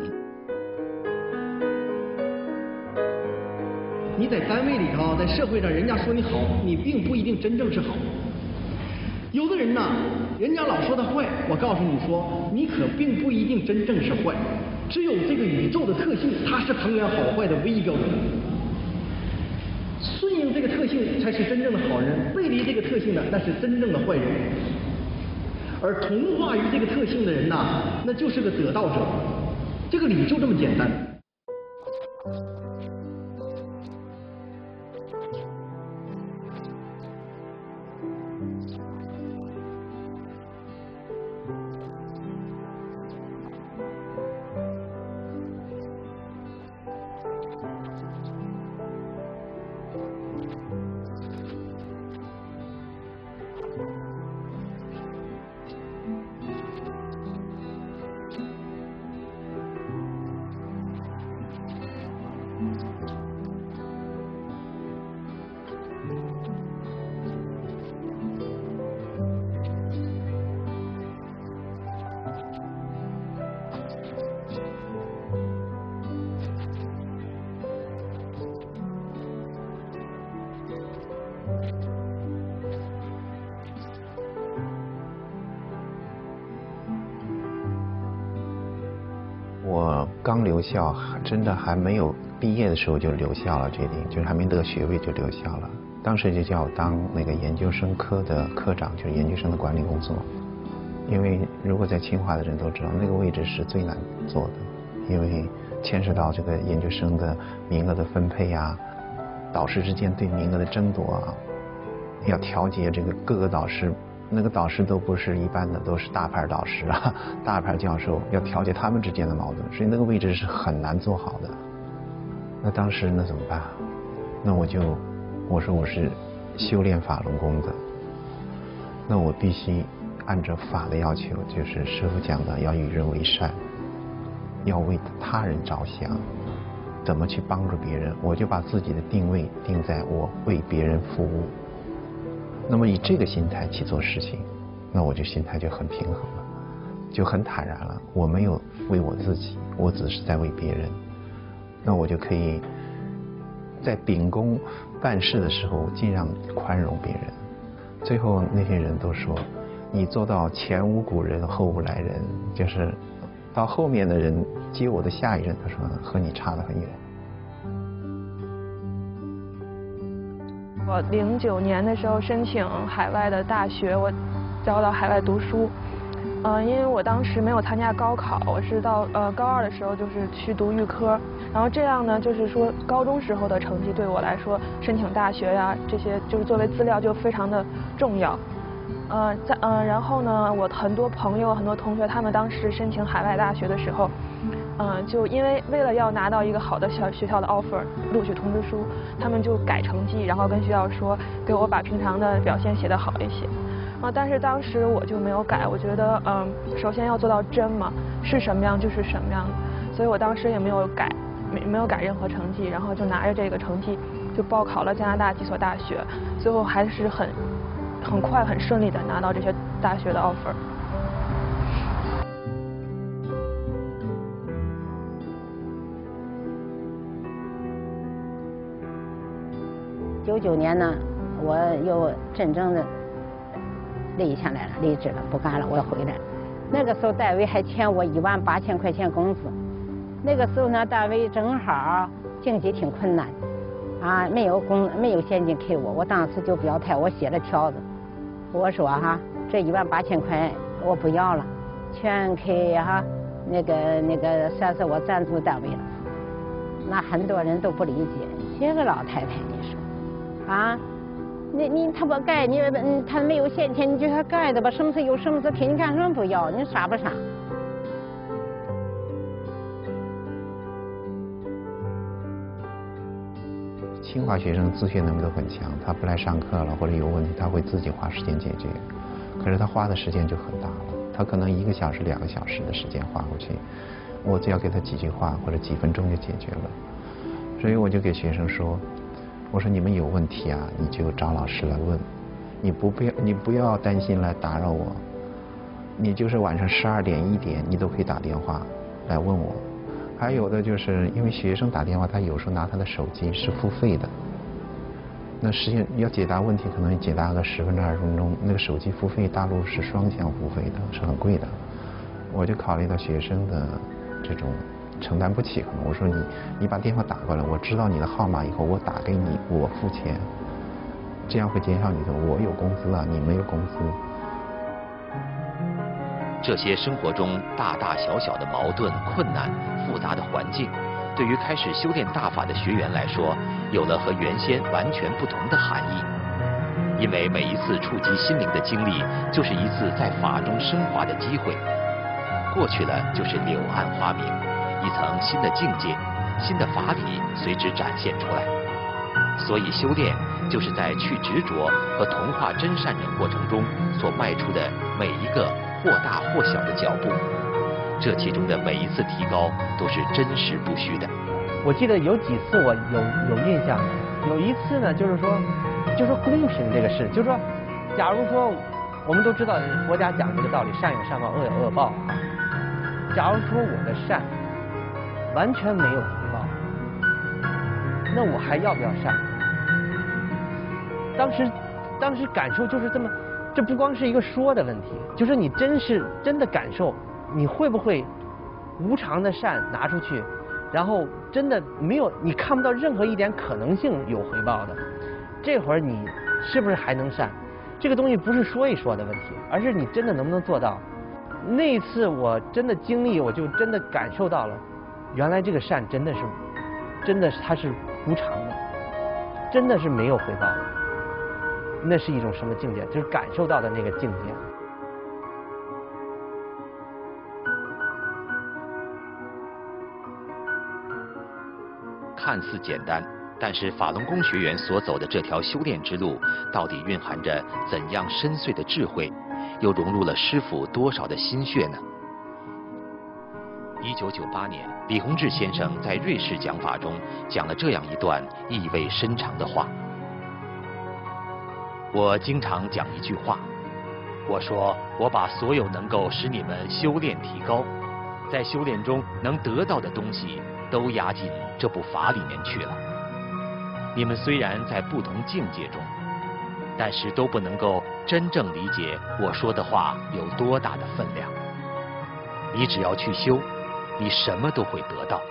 [4.17, 7.95] 你在单位里头，在社会上，人家说你好，你并不一定真正是好。
[9.33, 9.81] 有的人呢，
[10.39, 14.33] 人家老说他坏，我告诉你说，你可并不一定真正是坏。
[14.89, 18.03] 只有这个宇宙的特性，它是衡量好坏的唯一标准。
[20.01, 24.23] 顺应这个特性才是真正的好人，背离这个特性的那是真正的坏人。
[25.81, 28.95] 而同化于这个特性的人呐，那就是个得道者。
[29.89, 30.89] 这个理就这么简单。
[90.71, 95.69] 校，真的还没有毕业的时候就留校了，决定就是还没得学位就留校了。
[96.03, 100.15] 当时就叫我当那个研究生科的科长，就是研究生的管理工作。
[101.07, 103.95] 因为如果在清华的人都知道，那个位置是最难
[104.27, 104.53] 做的，
[105.07, 105.47] 因为
[105.83, 107.37] 牵涉到这个研究生的
[107.69, 108.77] 名额的分配啊，
[109.53, 111.33] 导师之间对名额的争夺啊，
[112.27, 113.93] 要调节这个各个导师。
[114.29, 117.13] 那个导师都不是一般的，都是大牌导师啊，
[117.45, 121.49] 大牌教授要调节他们之间的矛盾，所以那个位置是很难做好的。
[122.63, 123.61] 那当时那怎么办？
[124.43, 124.97] 那我就
[125.47, 126.11] 我说我是
[126.57, 127.73] 修炼法轮功的，
[129.07, 129.83] 那我必须
[130.25, 133.51] 按照法的要求，就是师傅讲的要与人为善，
[134.65, 136.17] 要为他人着想，
[137.03, 138.15] 怎么去帮助别人？
[138.23, 141.43] 我就把自己的定位定在我为别人服务。
[142.67, 144.39] 那么以这个心态去做事情，
[144.91, 146.45] 那我就心态就很平衡了，
[147.11, 148.01] 就很坦然了。
[148.13, 148.59] 我没有
[148.89, 150.89] 为我自己，我只是在为别人。
[151.83, 152.59] 那我就可以
[153.83, 154.59] 在秉公
[155.01, 157.21] 办事的时候尽量宽容别人。
[158.03, 159.35] 最后那些人都说，
[159.91, 162.19] 你做到前无古人后无来人，
[162.53, 162.91] 就是
[163.53, 164.43] 到后面的人
[164.73, 166.89] 接我的下一任，他说和你差得很远。
[170.87, 174.11] 我零九年的时候申请海外的大学，我
[174.65, 175.67] 要到海外读书。
[176.43, 181.19] 嗯，因为我当时没有参加高考，我是到呃高二的时候就是去读预科。
[181.51, 187.65] 然后这样呢，就是说高中时候的成绩对我来说，申请大学呀这些就是作为资料就非常的
[187.97, 188.37] 重要。
[189.09, 194.07] 嗯，在嗯，然后呢，我很多朋友、很多同学，他们当时申请海外大学的时候。
[194.77, 198.85] 嗯，就因为为了要拿到一个好的小学校的 offer 录取通知书，
[199.19, 203.47] 他们就改成绩，然后跟学校说给我把平常的表现写得好一些。
[204.01, 206.45] 啊，但是当时我就没有改，我觉得嗯，
[206.77, 209.47] 首先要做到真嘛，是什么样就是什么样，
[209.93, 211.09] 所以我当时也没有改，
[211.49, 213.97] 没没有改任何成绩，然后就拿着这个成绩
[214.35, 216.03] 就报考了加拿大几所大学，
[216.37, 217.29] 最后还是很
[218.03, 220.53] 很快很顺利的拿到这些大学的 offer。
[230.35, 230.93] 九九年呢，
[231.41, 231.55] 我
[231.87, 232.83] 又真正的
[234.17, 236.13] 立下来了，离职了，不干了，我要回来。
[236.69, 239.39] 那个时候单位还欠我一万八千块钱工资，
[240.21, 242.09] 那个时候呢，单位正好
[242.41, 243.27] 经济挺困难，
[244.01, 247.77] 啊，没有工没有现金给我，我当时就表态，我写了条子，
[248.51, 249.17] 我说哈，
[249.49, 250.51] 这一万八千块
[250.83, 251.45] 我不要了，
[251.93, 253.01] 全给哈
[253.49, 255.79] 那个那个算是我赞助单位了。
[256.89, 258.27] 那很多人都不理解，
[258.59, 259.79] 这个老太太你说，
[260.47, 260.77] 啊，
[261.51, 262.61] 你你他不盖，你
[263.07, 267.11] 他没有现钱，你就他盖的吧，什么事有什么事给你干什么不要，你傻不傻？
[274.03, 278.67] 清华学生自学能力都很强，他不来上课了或者有问题，他会自己花时间解决。
[279.43, 283.49] 可是他花的时间就很大了，他可能一个小时、两个小时的时间花过去，
[284.23, 286.69] 我只要给他几句话或者几分钟就解决了。
[287.59, 288.79] 所以我就给学生说
[289.55, 291.97] ：“我说你们有问题啊，你就找老师来问，
[292.61, 294.87] 你不必你不要担心来打扰我，
[295.95, 298.61] 你就是晚上十二点一点你都可以打电话
[299.07, 299.55] 来问我。”
[300.19, 304.09] 还有的就是因为学生打电话，他有时候拿他的手机是付费的，
[305.39, 311.47] 那实际要解答问题，可能解答个十分钟二十分钟，那个手机付费，大陆是双向付费的，是很贵的。
[312.33, 313.65] 我就考虑到学生的
[314.21, 314.49] 这种
[315.01, 316.15] 承担不起，我说你
[316.59, 320.19] 你把电话打过来，我知道你的号码以后，我打给你，我付钱，
[321.27, 323.77] 这样会减少你的我有工资啊，你没有工资。
[326.41, 329.49] 这些生活中大大小小的矛盾、困难、
[329.85, 330.69] 复杂的环境，
[331.15, 333.35] 对于开始修炼大法的学员来说，
[333.71, 336.03] 有了和原先完全不同的含义。
[336.97, 341.57] 因为每一次触及心灵的经历，就是一次在法中升华的机会。
[342.53, 344.23] 过去了就是柳暗花明，
[344.85, 345.97] 一层新的境界、
[346.39, 348.43] 新的法理随之展现出来。
[349.37, 350.15] 所以修炼，
[350.49, 353.63] 就是在去执着和同化真善的过程中
[353.99, 354.61] 所迈出的
[354.99, 355.49] 每一个。
[355.83, 357.11] 或大或小的脚步，
[358.01, 361.07] 这其中的每一次提高都是真实不虚的。
[361.63, 363.77] 我记得有几次我有有印象，
[364.27, 365.29] 有一次呢，就是说，
[365.95, 367.37] 就是公平这个事，就是说，
[367.95, 368.51] 假如说
[369.05, 372.17] 我们都知道佛家讲这个道理，善有善报，恶有恶报啊。
[373.15, 374.23] 假如说我的善
[375.35, 376.45] 完全没有回报，
[378.15, 379.13] 那我还要不要善？
[381.17, 381.51] 当时
[381.99, 383.09] 当时感受就是这么。
[383.53, 386.93] 这不光是一个说的问题，就是你真是真的感受，
[387.33, 388.03] 你会不会
[388.81, 390.21] 无偿的善拿出去，
[390.73, 394.75] 然后真的没有你看不到任何一点可能性有回报的，
[395.41, 396.05] 这会儿你
[396.41, 397.29] 是不是还能善？
[397.79, 400.77] 这个东西不是说一说的问题，而是你真的能不能做到？
[401.47, 404.57] 那一次我真的经历，我就真的感受到了，
[405.13, 406.19] 原来这个善真的是，
[407.05, 407.71] 真的是它是
[408.07, 408.55] 无常的，
[409.53, 410.65] 真的是没有回报的。
[411.83, 412.83] 那是一种什么境界？
[412.87, 414.33] 就是感受到的那个境界。
[422.17, 423.03] 看似简单，
[423.39, 426.19] 但是法轮功学员所走的这条修炼之路，
[426.51, 429.13] 到底蕴含着怎样深邃的智慧，
[429.59, 431.77] 又融入了师傅多少的心血呢？
[433.85, 436.93] 一九九八年，李洪志先生在瑞士讲法中
[437.29, 439.67] 讲了这样一段意味深长的话。
[441.93, 443.37] 我经常讲一句话，
[444.27, 447.63] 我说我把所有能够使你们修炼提高，
[448.27, 451.29] 在修炼中能得到的东西，都压进
[451.59, 452.71] 这部法里面去了。
[453.95, 455.79] 你们虽然在不同境界中，
[456.75, 461.29] 但是都不能够真正理解我说的话有多大的分量。
[462.55, 463.39] 你只要去修，
[463.99, 465.21] 你什么都会得到。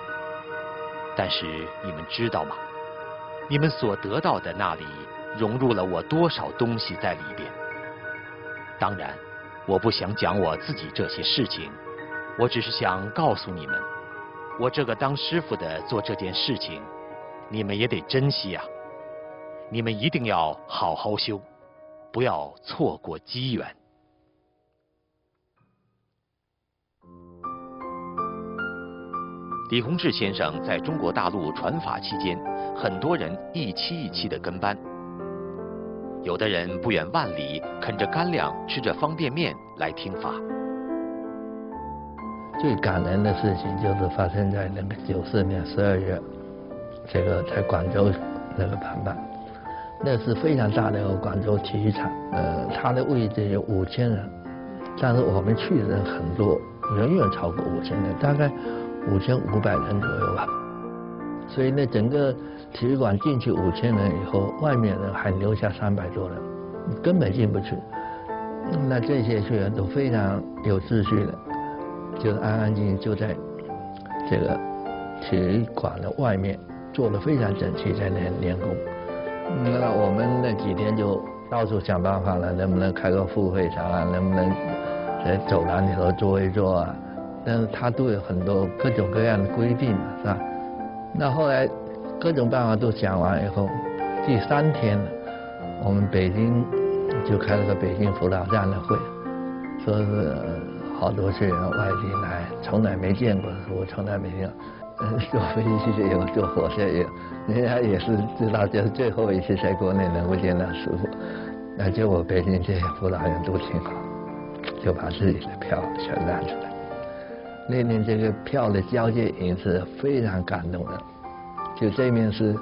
[1.17, 1.47] 但是
[1.83, 2.57] 你们知道吗？
[3.49, 4.85] 你们所得到的那里。
[5.37, 7.51] 融入了我多少东西在里边？
[8.79, 9.13] 当然，
[9.67, 11.73] 我不想讲我自己这些事情，
[12.39, 13.77] 我只是想告诉你们，
[14.61, 16.81] 我这个当师傅的做这件事情，
[17.49, 18.63] 你们也得珍惜呀！
[19.71, 21.41] 你们一定要好好修，
[22.13, 23.67] 不要错过机缘。
[29.71, 32.39] 李洪志先生在中国大陆传法期间，
[32.77, 34.77] 很多人一期一期的跟班。
[36.23, 40.31] 有的人不远万里，啃着干粮，吃着方便面来听法。
[42.61, 46.21] 最感人的事情就是发生在那个九四年十二月，
[47.11, 48.13] 这个在广州
[48.57, 49.17] 那个盘办，
[50.05, 54.31] 那是非常大的一个广州体育场，呃，它的位置有五千人，
[55.01, 56.61] 但是我们去的人很多，
[56.99, 58.51] 远远超过五千人，大概
[59.11, 60.47] 五千五百人左右吧。
[61.47, 62.33] 所以呢，整个
[62.73, 66.39] 体育馆进去五千人以后，外面呢还留下三百多人，
[67.03, 67.77] 根本进不去。
[68.89, 71.35] 那这些学员都非常有秩序的，
[72.19, 73.37] 就安安静静就在
[74.29, 74.59] 这个
[75.21, 76.59] 体育馆的外面
[76.93, 78.69] 做的非常整齐，在练练功。
[79.63, 84.05] 那我们那几天就到处想办法了，能不能开个副会场啊？
[84.11, 84.51] 能不能
[85.23, 86.97] 在走廊里头坐一坐啊？
[87.45, 90.39] 但是他都有很多各种各样的规定嘛，是吧？
[91.13, 91.69] 那后来
[92.21, 93.69] 各种办法都想完以后，
[94.27, 94.99] 第三天，
[95.85, 96.65] 我们北京
[97.25, 98.97] 就开了个北京辅导站的会，
[99.85, 100.37] 说是
[100.99, 104.51] 好多学员外地来，从来没见过，我从来没见。
[105.03, 107.09] 嗯，坐飞机也有，坐火车也有，
[107.49, 111.09] 人家也是知道，就是最后一次在国内能够见到师傅，
[111.77, 113.91] 那就我北京这些辅导员都挺好，
[114.83, 116.74] 就把自己的票全拿出来。
[117.67, 121.03] 那天这个票的交接也是非常感动的，
[121.81, 122.55] 就这面是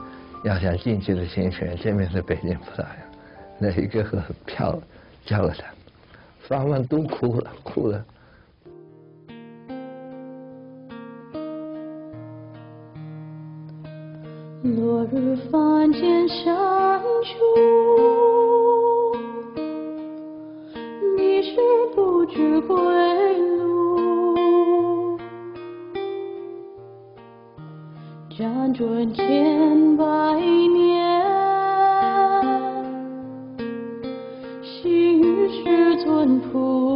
[0.45, 2.97] 要想进去的新学，这面是北京辅导员，
[3.59, 4.81] 那一个和票
[5.27, 5.65] 交了他，
[6.47, 8.05] 双方都哭了，哭了。
[14.63, 16.57] 落日凡间山
[17.25, 17.37] 处，
[21.19, 21.57] 你是
[21.93, 23.12] 不知归
[28.43, 31.23] 辗转千百年，
[34.61, 36.92] 细雨师尊铺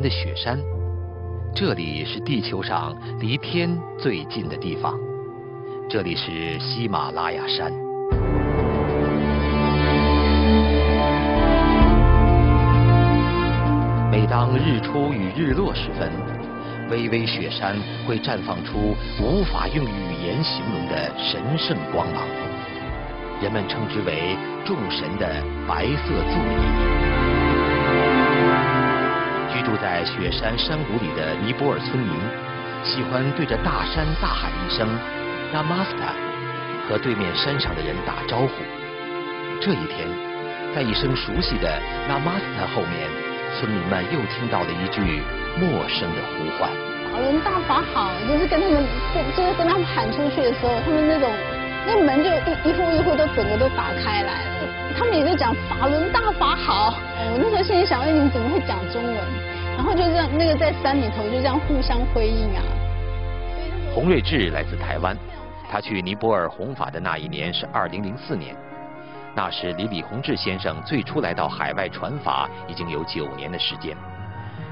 [0.00, 0.58] 的雪山，
[1.54, 4.98] 这里是地球上离天最近的地方，
[5.88, 7.72] 这里是喜马拉雅山。
[14.10, 16.10] 每当日出与日落时分，
[16.90, 17.76] 巍巍雪山
[18.06, 22.26] 会绽放出无法用语言形容的神圣光芒，
[23.42, 26.93] 人们称之为众神的白色座椅。
[29.64, 32.12] 住在雪山山谷里的尼泊尔村民，
[32.84, 34.86] 喜欢对着大山大喊一声
[35.52, 36.04] “Namaste”，
[36.86, 38.52] 和对面山上的人打招呼。
[39.62, 40.06] 这一天，
[40.74, 43.08] 在一声熟悉的 “Namaste” 后面，
[43.56, 45.00] 村民们又听到了一句
[45.56, 46.68] 陌生的呼唤。
[47.10, 48.84] 法轮大法好，就是跟他们，
[49.14, 51.30] 就就是跟他们喊出去的时候，他们那种
[51.86, 56.92] 那门就一一户一户都整个都打开来了，他们也就讲法轮大法好。
[57.32, 59.16] 我那时候心里想，哎，你们怎么会讲中文？
[59.76, 62.62] 然后就这样，那个在山里头就这样互相辉映啊。
[63.94, 65.16] 洪瑞智来自台湾，
[65.70, 68.56] 他去尼泊尔弘法的那一年是二零零四年，
[69.34, 73.96] 那时离李洪志先生最初来到海外传法已经有九年的时间。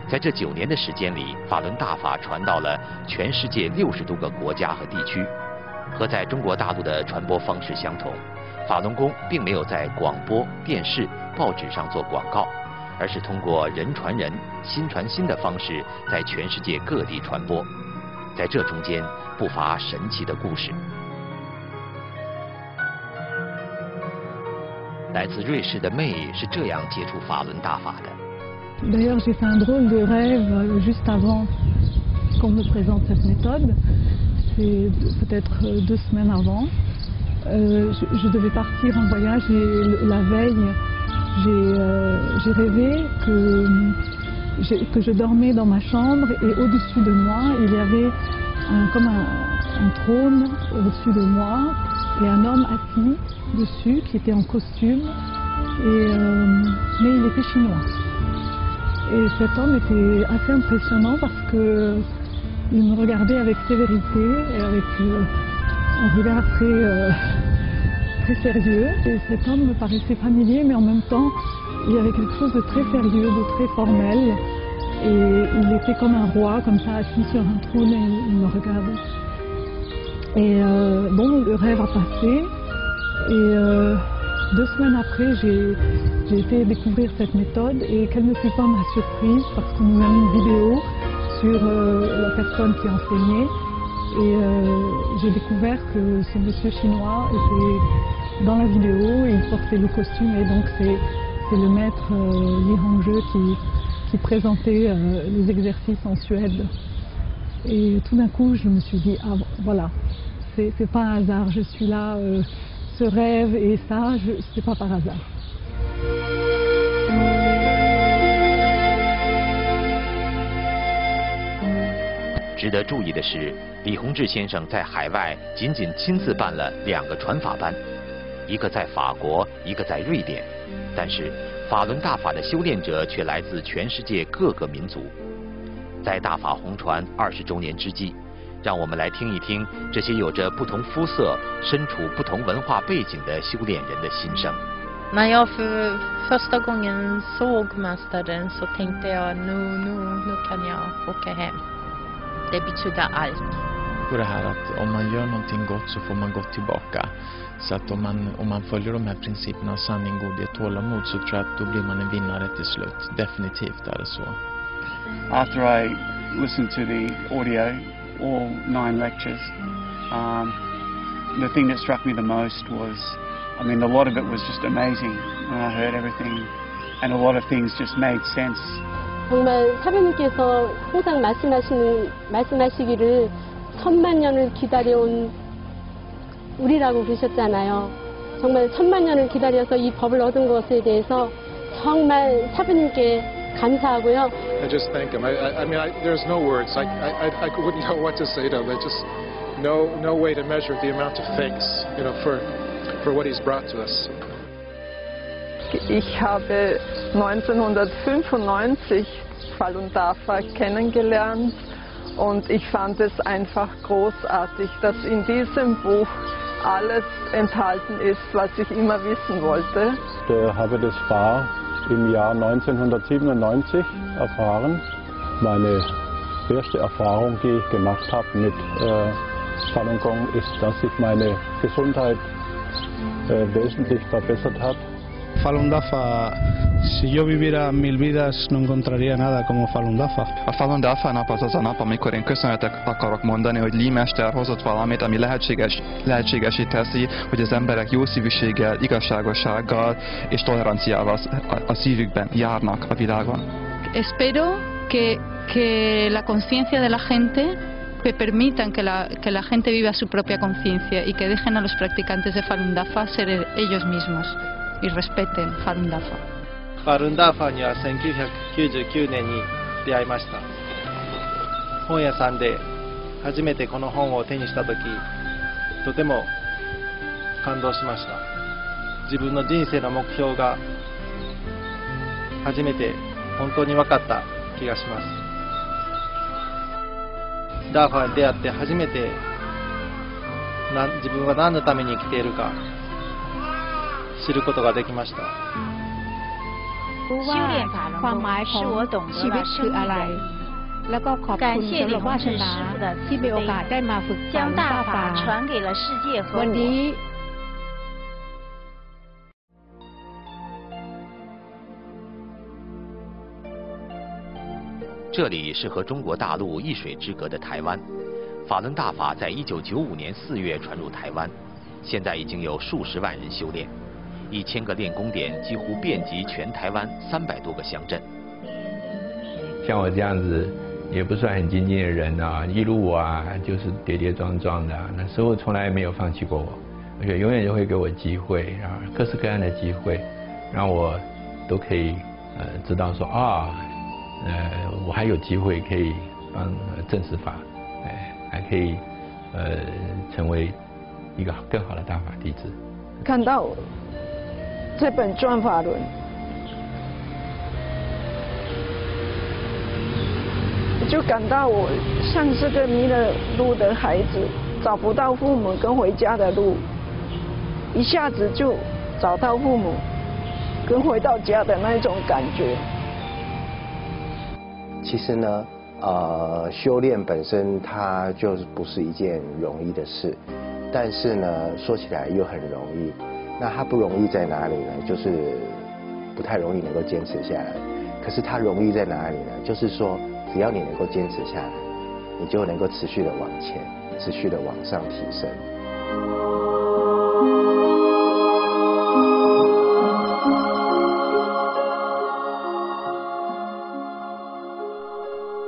[0.08, 5.24] 在这九年的时间里，法轮大法传到了全世界六十多个国家和地区。
[5.94, 8.12] 和在中国大陆的传播方式相同，
[8.66, 12.48] 法轮功并没有在广播电视、报纸上做广告，
[12.98, 14.32] 而是通过人传人、
[14.62, 17.64] 心传心的方式，在全世界各地传播。
[18.36, 19.02] 在这中间，
[19.38, 20.72] 不乏神奇的故事。
[25.12, 28.10] 来自瑞士的妹是这样接触法轮大法的。
[28.90, 31.46] D'ailleurs, j'ai fait un drôle de rêve juste avant
[32.40, 33.74] qu'on me présente cette méthode.
[34.56, 34.90] C'est
[35.20, 36.66] peut-être deux semaines avant.
[37.46, 40.56] Euh, je, je devais partir en voyage et la veille,
[41.38, 43.66] j'ai euh, j'ai rêvé que,
[45.00, 48.10] je dormais dans ma chambre et au-dessus de moi, il y avait
[48.70, 49.24] un- comme un,
[50.04, 51.58] trône au-dessus de moi
[52.22, 53.16] et un homme assis
[53.58, 55.00] dessus qui était en costume,
[55.84, 56.64] euh,
[57.02, 57.80] mais il était chinois.
[59.12, 61.96] Et cet homme était assez impressionnant parce que
[62.70, 65.22] il me regardait avec sévérité et avec euh,
[66.04, 66.64] un regard très,
[68.22, 68.88] très sérieux.
[69.06, 71.30] Et cet homme me paraissait familier, mais en même temps,
[71.88, 74.18] il y avait quelque chose de très sérieux, de très formel.
[75.04, 78.46] Et il était comme un roi, comme ça, assis sur un trône et il me
[78.46, 79.00] regardait.
[80.36, 82.44] Et euh, bon, le rêve a passé.
[83.28, 83.96] Et euh,
[84.56, 89.44] deux semaines après, j'ai été découvrir cette méthode et quelle ne fut pas ma surprise
[89.54, 90.82] parce qu'on nous a mis une vidéo
[91.40, 93.46] sur euh, la personne qui enseignait
[94.19, 94.35] Et
[95.21, 100.45] j'ai découvert que ce monsieur chinois était dans la vidéo, il portait le costume et
[100.45, 104.93] donc c'est le maître Li Hongzhe qui, qui présentait
[105.29, 106.65] les exercices en Suède.
[107.65, 109.91] Et tout d'un coup, je me suis dit, ah voilà,
[110.55, 112.17] c'est pas un hasard, je suis là,
[112.97, 114.13] ce rêve et ça,
[114.55, 115.15] c'est pas par hasard.
[122.57, 123.53] 值得注意的是，
[123.84, 127.74] 李洪志先生在海外仅仅亲自办了两个传法班，
[128.46, 130.44] 一个在法国，一个在瑞典。
[130.96, 131.32] 但是
[131.68, 135.04] 法轮大法的修炼者却来自全世界各个民族。
[136.04, 138.14] 在大法红传二十周年之际，
[138.62, 144.54] 让我们来听一听这些有着不同肤色、身处不同文化背景的修炼人的心声。
[152.52, 153.52] Det betyder allt.
[154.10, 157.08] På det här att om man gör någonting gott så får man gott tillbaka.
[157.60, 161.32] Så att om man, om man följer de här principerna sanning, godhet, tålamod så tror
[161.32, 163.00] jag att då blir man en vinnare till slut.
[163.16, 164.22] Definitivt är det så.
[165.30, 165.96] After I
[166.42, 167.02] listened to the
[167.36, 167.64] audio,
[168.20, 169.42] all nine lectures,
[170.12, 170.52] um,
[171.40, 172.98] the thing that struck me the most was
[173.60, 175.14] I mean, a lot of it was just amazing
[175.50, 176.34] when I heard everything,
[177.02, 178.58] and a lot of things just made sense.
[179.28, 183.30] 정말 사부님께서 항상 말씀하시는 말씀하시기를
[183.82, 185.30] 천만 년을 기다려온
[186.58, 187.90] 우리라고 그러셨잖아요.
[188.40, 191.30] 정말 천만 년을 기다려서 이 법을 얻은 것에 대해서
[191.82, 194.30] 정말 사부님께 감사하고요.
[194.62, 195.24] I just thank him.
[195.24, 196.70] I, I, I mean, I, there's no words.
[196.76, 198.70] I, I, I wouldn't know what to say to him.
[198.70, 199.00] I just
[199.62, 201.64] no, no way to measure the amount of thanks,
[201.96, 202.40] you know, for
[203.04, 204.08] for what he's brought to us.
[205.88, 206.78] Ich habe
[207.14, 209.06] 1995
[209.56, 211.54] Falun Dafa kennengelernt
[212.16, 216.08] und ich fand es einfach großartig, dass in diesem Buch
[216.64, 219.94] alles enthalten ist, was ich immer wissen wollte.
[220.28, 221.48] Ich habe das Fahr
[221.88, 223.84] im Jahr 1997
[224.18, 224.80] erfahren.
[225.40, 225.82] Meine
[226.50, 229.10] erste Erfahrung, die ich gemacht habe mit äh,
[229.72, 232.18] Falun Gong, ist, dass sich meine Gesundheit
[233.28, 234.76] äh, wesentlich verbessert hat.
[235.40, 236.32] Falun Dafa,
[236.82, 240.22] si yo viviera mil vidas no encontraría nada como Falun Dafa.
[240.46, 243.90] A Falun Dafa nap az az a nap, amikor én köszönetet akarok mondani, hogy Lee
[243.90, 249.96] Mester hozott valamit, ami lehetséges, lehetségesé teszi, hogy az emberek jó szívűséggel, igazságossággal
[250.28, 251.18] és toleranciával
[251.48, 253.40] a, a szívükben járnak a világon.
[253.92, 254.44] Espero
[254.88, 255.18] que,
[255.52, 257.42] que la conciencia de la gente
[258.02, 261.60] que permitan que la, que la gente viva su propia conciencia y que dejen a
[261.60, 264.26] los practicantes de Falun Dafa ser ellos mismos
[264.82, 266.16] y respeten Falun Dafa.
[266.82, 269.40] ファルンダーファには1999年に
[269.86, 270.40] 出会いました。
[271.86, 272.58] 本屋さんで
[273.22, 274.76] 初めてこの本を手にした時
[275.84, 276.24] とても
[277.44, 278.18] 感動しました。
[279.04, 280.58] 自分の人生の目標が
[282.44, 282.92] 初めて
[283.38, 284.24] 本当に分かった
[284.58, 285.06] 気がします。
[287.72, 289.08] ダーファーに出会って初めて
[291.04, 292.50] 自分は何のために生きているか
[294.25, 295.19] 知ることができました
[297.09, 297.43] รู้ว่า
[298.01, 298.63] ความหมายของ
[299.19, 299.95] ชีวิตคืออะไร
[300.91, 302.51] แล้วก็ขอบคุณสำหรับวาสนา
[303.05, 304.93] ที่มีโอกาสได้มาฝึกฝน大法
[306.39, 306.77] วันนี้
[315.15, 317.79] 这里是和中国大陆一水之隔的台湾。
[318.47, 321.29] 法轮大法在一九九五年四月传入台湾，
[321.83, 323.67] 现在已经有数十万人修炼，
[324.32, 328.00] 一千个练功点几乎遍及全台湾三百多个乡镇。
[329.66, 330.48] 像我这样子
[330.90, 336.48] 也不算很精进的人啊，一路啊就是跌跌撞撞的，那师傅从来没有放弃过我，
[337.00, 340.00] 而且永远就会给我机会，啊各式各样的机会，
[340.52, 340.98] 让我
[341.46, 341.94] 都可以
[342.38, 343.54] 呃知道说啊。
[344.24, 345.92] 呃，我还有机会可以
[346.32, 346.54] 帮
[346.88, 347.34] 正式法，
[347.84, 348.76] 哎，还可以
[349.32, 349.58] 呃
[350.14, 350.52] 成为
[351.16, 352.44] 一个更好的大法弟子。
[353.02, 353.48] 看到
[354.78, 355.76] 这本《转法轮》，
[360.90, 361.68] 就感到我
[362.02, 364.26] 像是个迷了路的孩子，
[364.62, 366.56] 找不到父母跟回家的路，
[367.74, 368.54] 一下子就
[369.00, 369.74] 找到父母
[370.66, 372.56] 跟回到家的那种感觉。
[374.82, 375.46] 其实呢，
[375.80, 380.12] 呃，修炼本身它就是不是一件容易的事，
[380.72, 382.92] 但是呢，说起来又很容易。
[383.40, 384.72] 那它不容易在哪里呢？
[384.86, 385.38] 就是
[386.16, 387.54] 不太容易能够坚持下来。
[388.04, 389.32] 可是它容易在哪里呢？
[389.44, 389.98] 就是说，
[390.32, 391.52] 只要你能够坚持下来，
[392.20, 393.60] 你就能够持续的往前。
[394.00, 395.30] 持续的往上提升。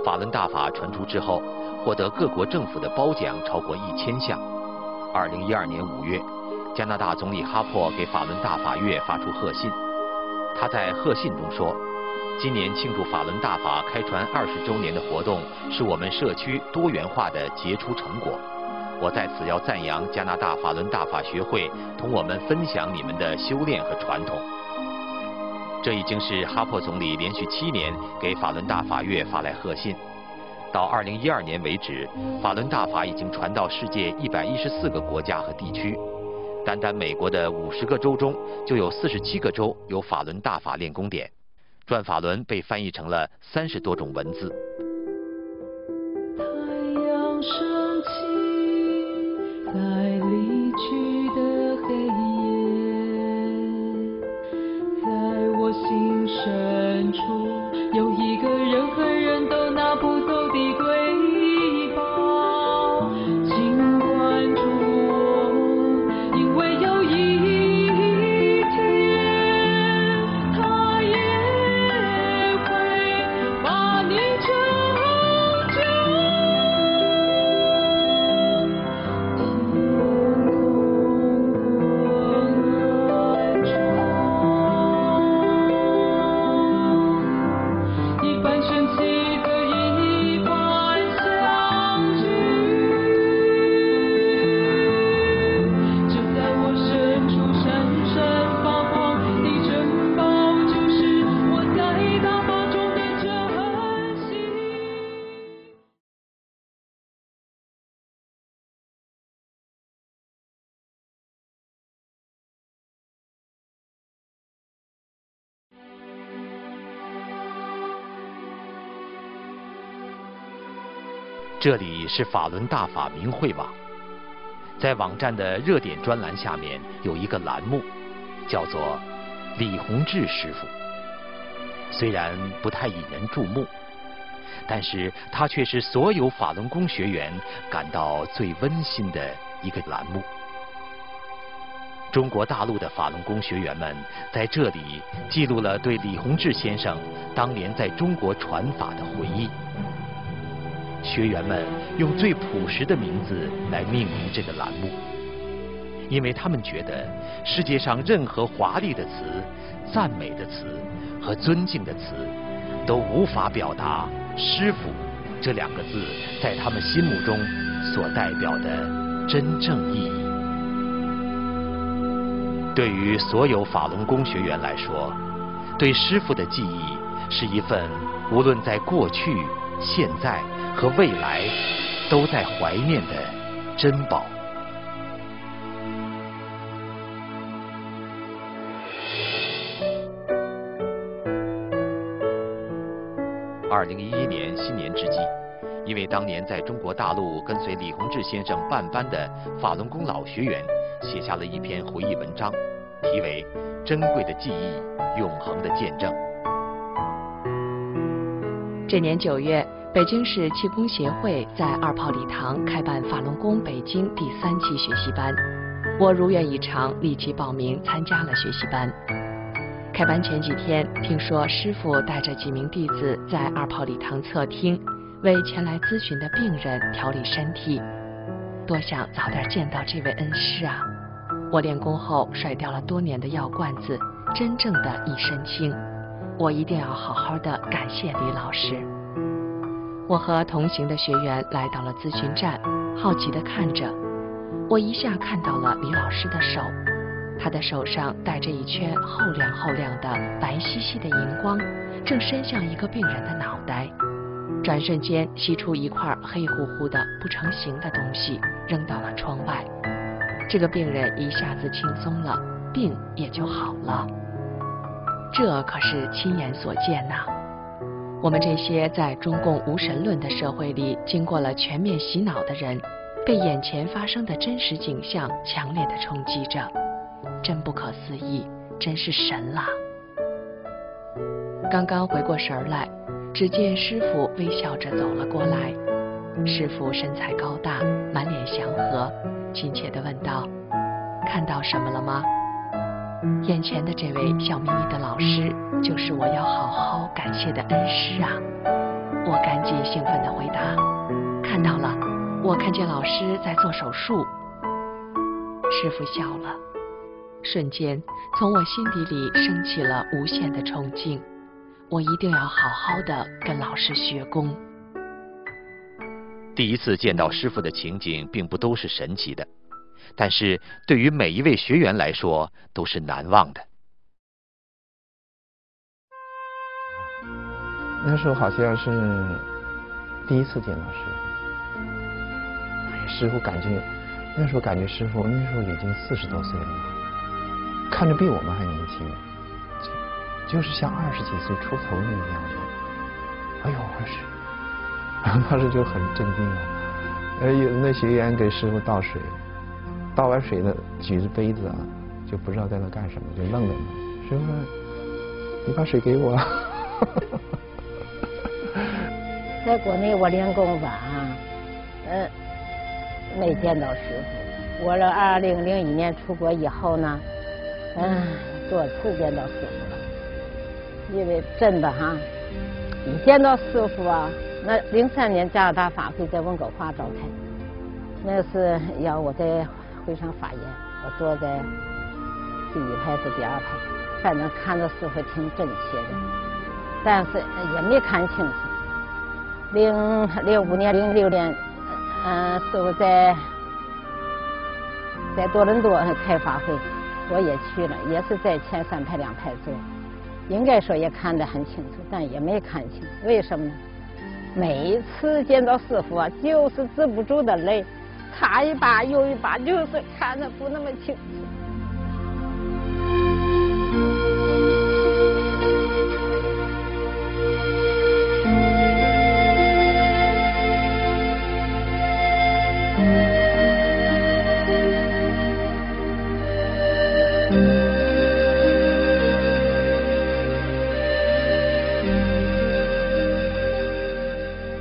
[0.05, 1.43] 法轮大法传出之后，
[1.85, 4.39] 获得各国政府的褒奖超过一千项。
[5.13, 6.21] 二零一二年五月，
[6.75, 9.71] 加拿大总理哈珀给法轮大法月发出贺信。
[10.59, 11.75] 他在贺信中说
[12.43, 15.41] ：“今年庆祝法轮大法开传二十周年的活动，
[15.71, 18.33] 是我们社区多元化的杰出成果。
[19.01, 24.37] 我在此要赞扬加拿大法轮大法学会，同我们分享你们的修炼和传统。”
[25.81, 29.95] 这已经是哈珀总理连续七年给法轮大法月发来贺信。
[30.73, 32.09] 到二零一二年为止，
[32.43, 35.97] 法轮大法已经传到世界一百一十四个国家和地区。
[36.65, 38.35] 单单美国的五十个州中，
[38.67, 41.31] 就有四十七个州有法轮大法练功点。
[41.87, 44.49] 转法轮被翻译成了三十多种文字。
[46.39, 46.45] 太
[47.03, 48.09] 阳升起，
[49.67, 49.75] 在
[50.31, 51.24] 离去
[121.65, 123.73] 这里是法轮大法明慧网，
[124.79, 127.81] 在网站的热点专栏下面有一个栏目，
[128.47, 129.01] 叫做
[129.57, 130.67] “李洪志师傅”。
[131.91, 133.67] 虽然不太引人注目，
[134.69, 137.33] 但是他却是所有法轮功学员
[137.71, 140.23] 感到最温馨的一个栏目。
[142.13, 143.97] 中国大陆的法轮功学员们
[144.31, 145.01] 在这里
[145.31, 146.99] 记录了对李洪志先生
[147.35, 149.49] 当年在中国传法的回忆。
[151.05, 151.63] 学员们
[151.99, 154.89] 用最朴实的名字来命名这个栏目，
[156.09, 157.07] 因为他们觉得
[157.45, 159.11] 世界上任何华丽的词、
[159.93, 160.81] 赞美的词
[161.21, 162.15] 和尊敬的词，
[162.87, 164.91] 都无法表达“师傅”
[165.43, 166.03] 这两个字
[166.43, 167.39] 在他们心目中
[167.93, 170.25] 所代表的真正意义。
[172.75, 175.13] 对于所有法轮功学员来说，
[175.79, 176.81] 对师傅的记忆
[177.31, 177.89] 是一份
[178.33, 179.37] 无论在过去、
[179.81, 180.43] 现在
[180.77, 181.43] 和未来
[182.11, 183.15] 都在怀念的
[183.77, 184.25] 珍宝。
[193.71, 195.19] 二零一一年新年之际，
[195.85, 199.29] 一位当年在中国大陆跟随李洪志先生办班的
[199.61, 200.63] 法轮功老学员，
[201.03, 202.53] 写下了一篇回忆文章，
[203.03, 203.45] 题为
[203.85, 206.11] 《珍贵的记忆，永恒的见证》。
[208.95, 215.35] 这年九月，北京市气功协会在二炮礼堂开办法轮功北京第三期学习班，
[215.99, 218.89] 我如愿以偿，立即报名参加了学习班。
[219.93, 224.81] 开班前几天，听说师傅带着几名弟子在二炮礼堂侧听，
[225.25, 227.83] 为前来咨询的病人调理身体。
[228.65, 230.79] 多想早点见到这位恩师啊！
[231.51, 233.99] 我练功后甩掉了多年的药罐子，
[234.37, 235.75] 真正的一身轻。
[236.39, 238.77] 我一定要好好的感谢李老师。
[240.09, 242.61] 我和同行的学员来到了咨询站，
[242.97, 243.89] 好奇的看着。
[244.69, 246.61] 我一下看到了李老师的手，
[247.39, 250.09] 他的手上戴着一圈厚亮厚亮的
[250.41, 251.59] 白兮兮的荧光，
[252.05, 253.89] 正伸向一个病人的脑袋。
[254.63, 259.65] 转瞬间吸出一块黑乎乎的不成形的东西，扔到了窗外。
[260.49, 262.39] 这个病人一下子轻松了，
[262.73, 264.07] 病也就好了。
[265.37, 267.27] 这可是亲眼所见呐！
[268.23, 272.81] 我们这些在中共无神论的社会里经过了全面洗脑的人，
[273.27, 276.61] 被眼前发生的真实景象强烈的冲击着，
[277.43, 278.47] 真不可思议，
[278.79, 279.67] 真是神啦！
[281.69, 282.89] 刚刚回过神儿来，
[283.35, 285.75] 只见师傅微笑着走了过来，
[286.47, 287.81] 师傅身材高大，
[288.13, 289.13] 满脸祥和，
[289.53, 290.49] 亲切地问道
[291.27, 292.23] ：“看到什么了吗？”
[293.43, 298.31] 眼前的这位笑眯眯的老师，就是我要好好感谢的恩师啊！
[299.27, 300.77] 我赶紧兴奋地回答
[301.43, 301.95] ：“看到了，
[302.43, 304.25] 我看见老师在做手术。”
[305.71, 306.55] 师傅笑了，
[307.43, 308.03] 瞬间
[308.39, 311.21] 从我心底里升起了无限的崇敬。
[311.91, 314.55] 我一定要好好的跟老师学功。
[316.55, 319.47] 第一次见到师傅的情景，并不都是神奇的。
[320.17, 323.61] 但是对于每一位学员来说，都是难忘的。
[328.07, 328.91] 那时候好像是
[330.29, 330.99] 第一次见老师，
[332.93, 333.83] 哎，师傅感觉
[334.37, 336.67] 那时候感觉师傅那时候已经四十多岁了，
[337.91, 339.11] 看着比我们还年轻，
[340.47, 342.57] 就是像二十几岁出头那个样子。
[343.63, 344.19] 哎呦，我是，
[345.49, 346.57] 当时就很震惊了。
[347.41, 349.19] 呃，有那学员给师傅倒水。
[350.15, 351.75] 倒完水的，举着杯子啊，
[352.31, 354.29] 就不知道在那干什么，就愣在那。
[354.29, 354.45] 师傅，
[355.67, 356.39] 你把水给我。
[359.67, 361.37] 在国内我练功法啊，
[362.09, 362.31] 嗯，
[363.41, 364.87] 没见到师傅。
[364.87, 367.21] 我这二零零一年出国以后呢，
[367.97, 368.23] 嗯，
[368.71, 369.97] 多次见到师傅了。
[371.13, 372.17] 因为真的哈，
[373.05, 374.31] 一见到师傅啊，
[374.65, 377.27] 那零三年加拿大法会在温哥华召开，
[378.25, 379.67] 那是要我在。
[380.07, 380.61] 会上发言，
[381.05, 381.61] 我坐在
[382.73, 383.65] 第一排是第二排，
[384.23, 386.09] 反正看着师傅挺真切的，
[387.05, 387.43] 但是
[387.75, 388.55] 也没看清楚。
[389.73, 391.55] 零零五年、零六年，
[392.25, 393.35] 嗯，师傅在
[395.37, 396.75] 在多伦多开法会，
[397.31, 399.73] 我也去了，也是在前三排两排坐，
[400.49, 403.73] 应该说也看得很清楚，但也没看清，为什么呢？
[404.55, 407.85] 每一次见到师傅啊，就是止不住的泪。
[408.37, 411.21] 看一把又一把，就是看的不那么清楚。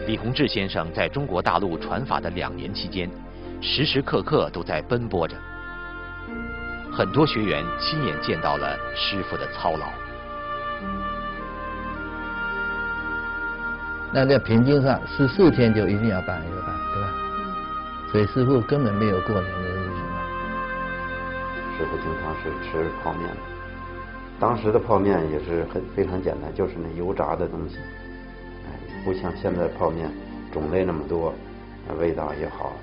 [0.05, 3.09] 李洪志先生在中国大陆传法的两年期间。
[3.65, 5.37] 时时刻刻都在奔波着，
[6.91, 9.85] 很多学员亲眼见到了师傅的操劳。
[14.11, 17.07] 那在平均上十四天就一定要办一个班，对吧？
[18.11, 19.95] 所以师傅根本没有过年的日子。
[21.77, 23.29] 师傅经常是吃泡面，
[24.41, 27.77] 当时的泡面也是很非常简单，就是那油炸的东西，
[28.67, 30.11] 哎，不像现在泡面
[30.51, 31.33] 种类那么多，
[31.97, 32.73] 味道也好。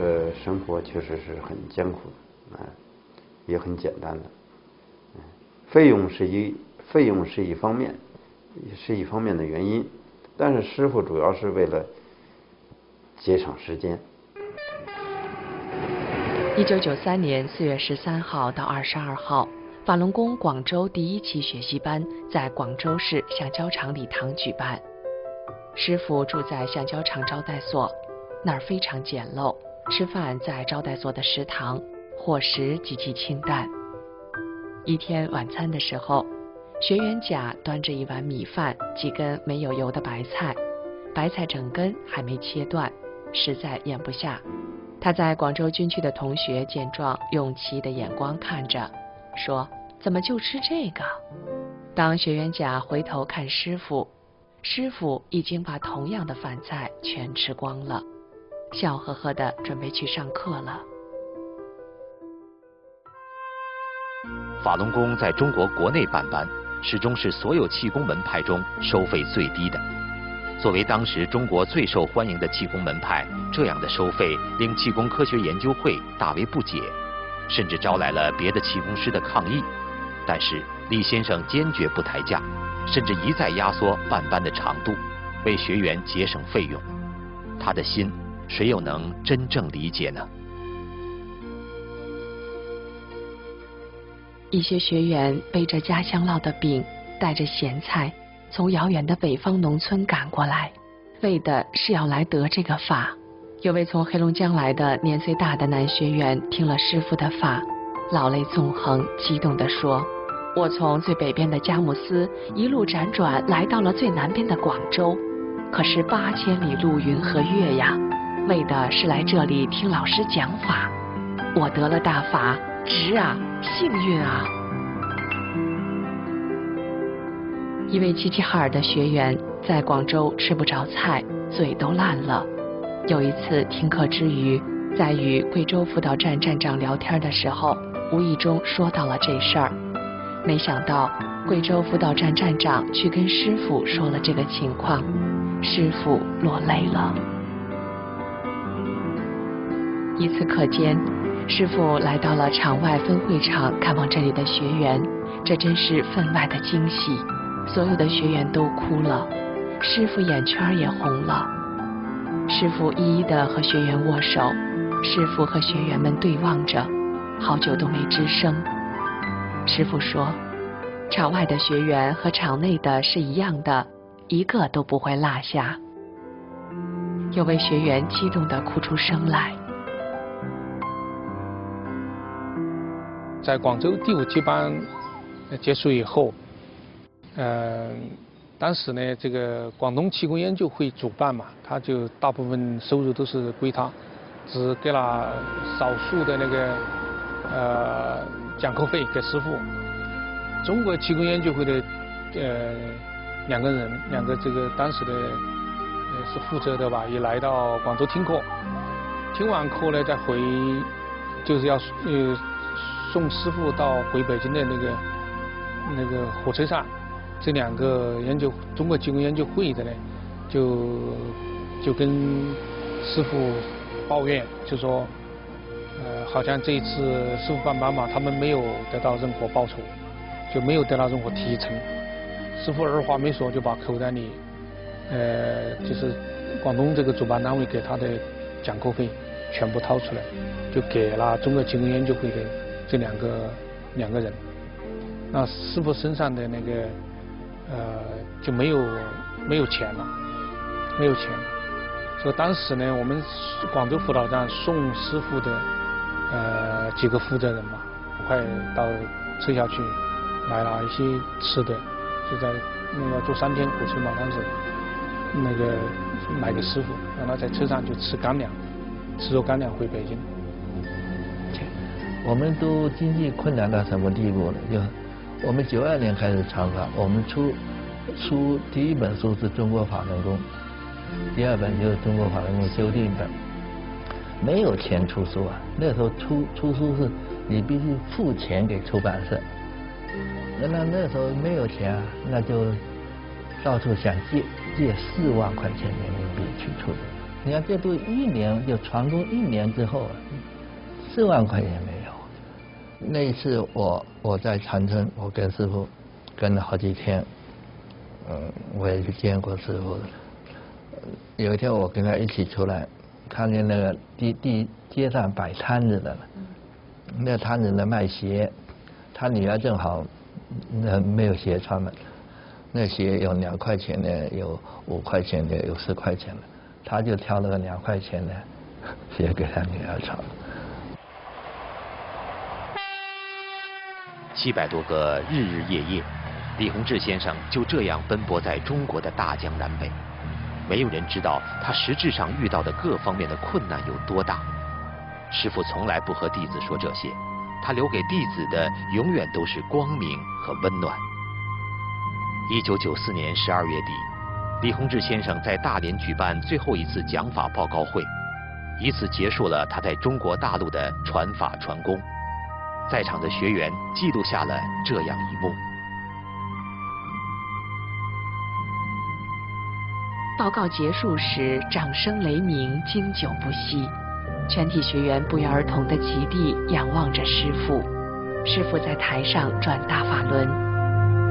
[0.00, 2.00] 呃，生活确实是很艰苦
[2.50, 2.66] 的，啊，
[3.46, 4.30] 也很简单的，
[5.68, 6.54] 费用是一
[6.90, 7.94] 费用是一方面，
[8.74, 9.88] 是一方面的原因，
[10.36, 11.84] 但是师傅主要是为了
[13.18, 13.98] 节省时间。
[16.56, 19.48] 一九九三年四月十三号到二十二号，
[19.84, 24.80] 法轮功广州第一期学习班在广州市橡胶厂礼堂举办，
[25.74, 27.90] 师傅住在橡胶厂招待所。
[28.44, 29.51] 那儿非常简陋，
[29.92, 31.78] 吃饭在招待所的食堂，
[32.16, 33.68] 伙食极其清淡。
[34.86, 36.24] 一天晚餐的时候，
[36.80, 40.56] 学员甲端着一碗米饭，几根没有油的白菜，
[41.14, 42.90] 白菜整根还没切断，
[43.34, 44.40] 实在咽不下。
[44.98, 48.90] 他在广州军区的同学见状，用奇异的眼光看着，
[49.36, 49.68] 说
[50.00, 51.04] ：“怎么就吃这个？”
[51.94, 54.08] 当学员甲回头看师傅，
[54.62, 58.02] 师傅已经把同样的饭菜全吃光了。
[58.72, 60.80] 笑呵呵的准备去上课了。
[64.64, 66.48] 法轮功在中国国内办班，
[66.82, 69.78] 始终是所有气功门派中收费最低的。
[70.60, 76.80] 作为当时中国最受欢迎的气功门派，这样的收费令气功科学研究会大为不解，
[77.48, 79.62] 甚至招来了别的气功师的抗议。
[80.24, 82.40] 但是李先生坚决不抬价，
[82.86, 84.94] 甚至一再压缩办班的长度，
[85.44, 86.80] 为学员节省费用。
[87.58, 88.10] 他的心。
[88.48, 90.28] 谁又能真正理解呢？
[94.50, 96.84] 一些学员背着家乡烙的饼，
[97.18, 98.12] 带着咸菜，
[98.50, 100.70] 从遥远的北方农村赶过来，
[101.22, 103.10] 为的是要来得这个法。
[103.62, 107.62] 有位从黑龙江来的年岁大的男学员，听了师傅的法，
[108.12, 110.04] 老泪纵横，激动地说
[110.54, 115.16] ：“我从最北边的佳木斯一路辗转来到了最南边的广州。”
[115.72, 117.96] 可是八千里路云和月呀，
[118.48, 120.90] 为的是来这里听老师讲法。
[121.54, 124.44] 我得了大法，值啊，幸运啊！
[127.88, 132.44] 一位齐齐哈尔的学员在广州吃不着菜，嘴都烂了。
[133.06, 134.60] 有一次听课之余，
[134.96, 137.76] 在与贵州辅导站站长聊天的时候，
[138.12, 139.70] 无意中说到了这事儿。
[140.44, 141.10] 没想到
[141.46, 145.02] 贵州辅导站站长去跟师傅说了这个情况，
[145.62, 147.14] 师傅落泪了。
[150.18, 150.96] 一次课间，
[151.48, 155.02] 师傅来到了场外分会场看望这里的学员，
[155.42, 157.16] 这真是分外的惊喜。
[157.66, 159.26] 所有的学员都哭了，
[159.80, 161.46] 师傅眼圈也红了。
[162.46, 164.40] 师傅一一的和学员握手，
[165.02, 166.86] 师傅和学员们对望着，
[167.40, 168.54] 好久都没吱声。
[169.66, 170.28] 师傅说，
[171.10, 173.86] 场外的学员和场内的是一样的，
[174.28, 175.76] 一个都不会落下。
[177.32, 179.52] 有位学员激动的哭出声来。
[183.42, 184.72] 在广州第五期班
[185.60, 186.32] 结束以后。
[187.34, 188.10] 嗯，
[188.58, 193.90] 当时呢，这个广东气功研究会主办嘛，他就大部分收入都是归他，
[194.46, 195.32] 只给了
[195.78, 196.76] 少数的那个
[197.50, 198.18] 呃
[198.58, 199.50] 讲课费给师傅。
[200.64, 201.82] 中国气功研究会的
[202.34, 202.74] 呃
[203.48, 205.12] 两个人，两个这个当时的
[206.32, 208.40] 是负责的吧，也来到广州听课，
[209.34, 210.38] 听完课呢再回，
[211.44, 211.74] 就是要
[212.04, 212.38] 呃
[213.12, 214.90] 送师傅到回北京的那个
[215.96, 216.86] 那个火车上。
[217.44, 219.90] 这两个研究中国气功研究会的呢，
[220.48, 220.86] 就
[221.84, 222.08] 就跟
[223.04, 223.36] 师傅
[224.08, 225.04] 抱怨，就说，
[225.98, 227.02] 呃，好像这一次
[227.36, 228.62] 师傅办班嘛，他们没有
[228.92, 229.78] 得到任何报酬，
[230.54, 231.68] 就没有得到任何提成。
[232.64, 234.30] 师傅二话没说就把口袋里，
[235.10, 236.14] 呃，就是
[236.62, 238.06] 广东这个主办单位给他的
[238.62, 239.08] 讲课费
[239.52, 240.22] 全部掏出来，
[240.72, 242.36] 就给了中国气功研究会的
[242.92, 243.48] 这两个
[243.94, 244.30] 两个人。
[245.32, 246.86] 那师傅身上的那个。
[247.70, 248.00] 呃，
[248.42, 248.76] 就没有
[249.48, 250.04] 没有钱了，
[250.98, 251.30] 没有钱，
[252.20, 253.22] 所以当时呢，我们
[253.72, 255.58] 广州辅导站送师傅的
[256.32, 257.80] 呃几个负责人嘛，
[258.26, 258.36] 快
[258.76, 258.84] 到
[259.40, 259.80] 车下去
[260.50, 261.02] 买了一些
[261.40, 261.72] 吃的，
[262.30, 262.52] 就在
[262.92, 264.38] 那个坐三天火车嘛，当时
[265.32, 265.72] 那个
[266.42, 268.50] 买给师傅，让他在车上就吃干粮，
[269.18, 270.18] 吃着干粮回北京。
[272.24, 274.54] 我们都经济困难到什么地步了？
[274.70, 274.80] 就。
[275.44, 277.52] 我们九二年开始传法，我们出
[278.16, 280.38] 出第一本书是中国法轮功，
[281.34, 283.28] 第二本就是中国法轮功修订本，
[284.40, 285.60] 没有钱出书啊。
[285.76, 287.10] 那时候出出书是
[287.48, 289.40] 你必须付钱给出版社，
[290.60, 292.66] 那那那时候没有钱啊，那就
[293.64, 294.44] 到处想借
[294.78, 296.92] 借四万块钱人民币去出。
[297.44, 300.06] 你看这都一年就传功一年之后，
[301.12, 301.91] 四万块钱没。
[303.04, 305.86] 那一次我我在长春，我跟师傅
[306.36, 307.24] 跟了好几天，
[308.30, 309.96] 嗯，我也去见过师傅。
[311.36, 312.86] 有一天我跟他一起出来，
[313.28, 316.16] 看见那个地地街上摆摊子的，
[317.18, 318.50] 那摊子在卖鞋，
[319.12, 320.04] 他女儿正好
[320.70, 321.90] 那没有鞋穿嘛，
[322.70, 326.42] 那鞋有两块钱的，有五块钱的，有十块钱的，
[326.84, 328.34] 他就挑了个两块钱的
[329.16, 330.16] 鞋给他女儿穿。
[334.34, 336.02] 七百多个日日夜夜，
[336.58, 339.90] 李洪志先生就这样奔波在中国的大江南北。
[340.68, 344.38] 没有人知道他实质上遇到的各方面的困难有多大。
[345.30, 347.08] 师傅从来不和弟子说这些，
[347.62, 350.96] 他留给弟子的永远都是光明和温暖。
[352.50, 353.92] 一九九四年十二月底，
[354.62, 358.02] 李洪志先生在大连举办最后一次讲法报告会，
[358.80, 362.00] 以此结束了他在中国大陆的传法传功。
[362.90, 364.54] 在场的学员记录下了
[364.84, 365.54] 这样一幕。
[370.38, 373.88] 报告结束时，掌声雷鸣，经久不息。
[374.48, 377.80] 全体学员不约而同的极地仰望着师傅。
[378.44, 380.48] 师傅在台上转大法轮。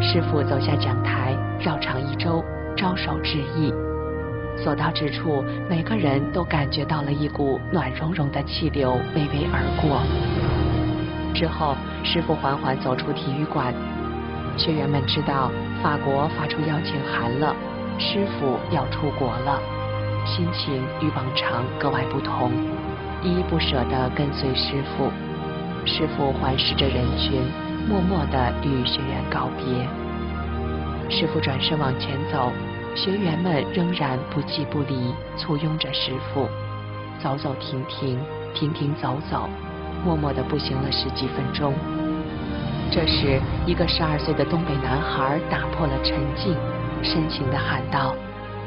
[0.02, 2.44] 师傅走下讲台，绕场一周，
[2.78, 3.74] 招手致意。
[4.58, 10.02] 所到之处，每个人都感觉到了一股暖融融的气流微微而过。
[11.34, 13.74] 之后，师傅缓缓走出体育馆，
[14.58, 15.52] 学员们知道
[15.82, 17.56] 法国发出邀请函了，
[17.98, 19.60] 师傅要出国了，
[20.26, 22.52] 心情与往常格外不同，
[23.24, 25.12] 依依不舍地跟随师傅。
[25.86, 27.42] 师傅环视着人群，
[27.90, 29.88] 默默地与学员告别。
[31.10, 32.52] 师傅转身往前走，
[32.96, 36.48] 学员们仍然不弃不离，簇拥着师傅，
[37.20, 38.20] 走走停停，
[38.54, 39.50] 停停走走，
[40.04, 41.74] 默默地步行了十几分钟。
[42.92, 46.56] 这时，一个十二岁的东北男孩打破了沉静，
[47.02, 48.14] 深情地喊道：“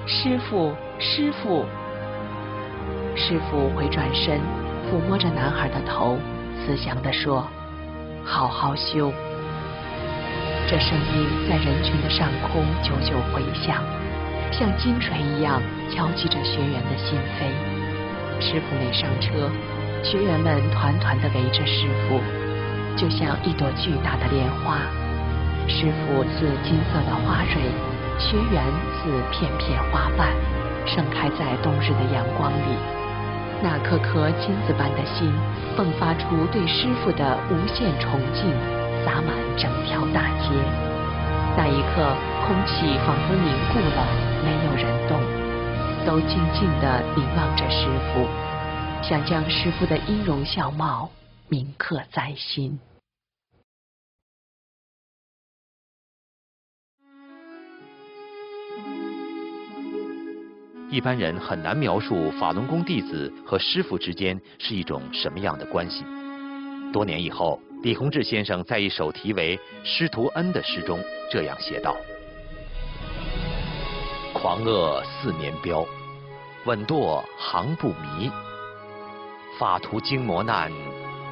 [0.07, 1.65] 师傅，师傅！”
[3.15, 4.41] 师傅回转身，
[4.89, 6.19] 抚摸着男孩的头，
[6.65, 7.47] 慈祥地说
[8.25, 9.13] ：“好好修。”
[10.67, 13.85] 这声音在人群的上空久久回响，
[14.51, 17.45] 像金锤一样敲击着学员的心扉。
[18.41, 19.51] 师傅没上车，
[20.05, 22.21] 学员们团团地围着师傅，
[22.95, 24.77] 就像一朵巨大的莲花。
[25.67, 27.57] 师傅似金色的花蕊，
[28.19, 28.63] 学员
[28.93, 30.29] 似片片花瓣，
[30.85, 32.77] 盛开在冬日的阳光里。
[33.63, 35.33] 那颗颗金子般的心，
[35.75, 38.53] 迸发出对师傅的无限崇敬。
[39.05, 40.49] 洒满整条大街，
[41.59, 42.01] 那一刻，
[42.47, 44.01] 空气仿佛凝固了，
[44.43, 45.21] 没有人动，
[46.07, 48.27] 都静静地凝望着师傅，
[49.07, 51.11] 想将师傅的音容笑貌
[51.49, 52.79] 铭刻在心。
[60.91, 66.03] 一般人很难描述法轮功弟子和师傅之间是一种什么样的关系。
[66.93, 67.61] 多年以后。
[67.83, 70.99] 李洪志先生在一首题为《师徒恩》的诗中
[71.31, 71.95] 这样写道
[74.33, 75.85] ：“狂恶四年标，
[76.65, 78.31] 稳舵航不迷。
[79.59, 80.73] 法图经磨难，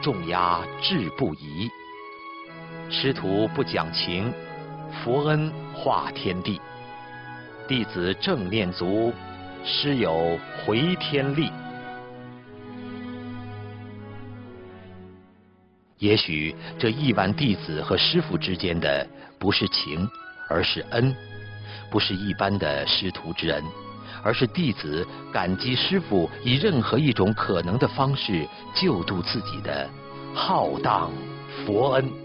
[0.01, 1.69] 重压志不移。
[2.89, 4.33] 师徒不讲情，
[4.93, 6.61] 佛恩化天地。
[7.67, 9.13] 弟子正念足，
[9.65, 11.51] 师有回天力。”
[15.99, 19.05] 也许这亿万弟子和师傅之间的
[19.39, 20.09] 不是情，
[20.49, 21.13] 而是恩；
[21.91, 23.65] 不是一般的师徒之恩，
[24.23, 29.89] 而是弟子感激师傅以任何一种可能的方式救度自己的
[30.35, 31.11] 浩荡
[31.65, 32.22] 佛恩。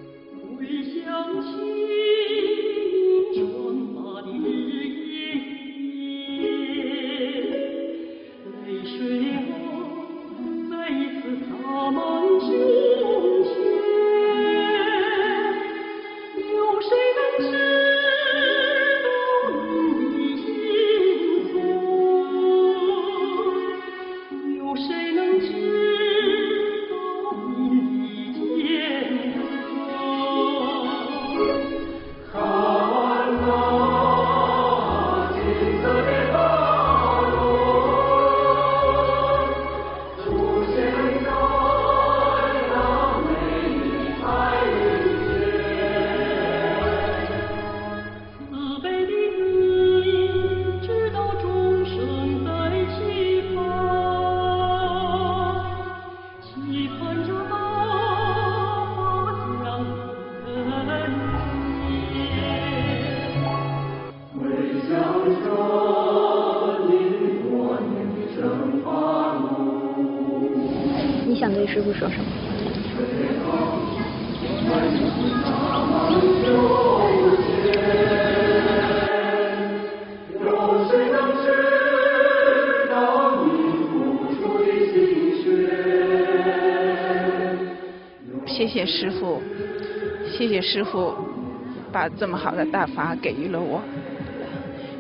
[90.70, 91.16] 师傅，
[91.94, 93.82] 把这么好的大法给予了我。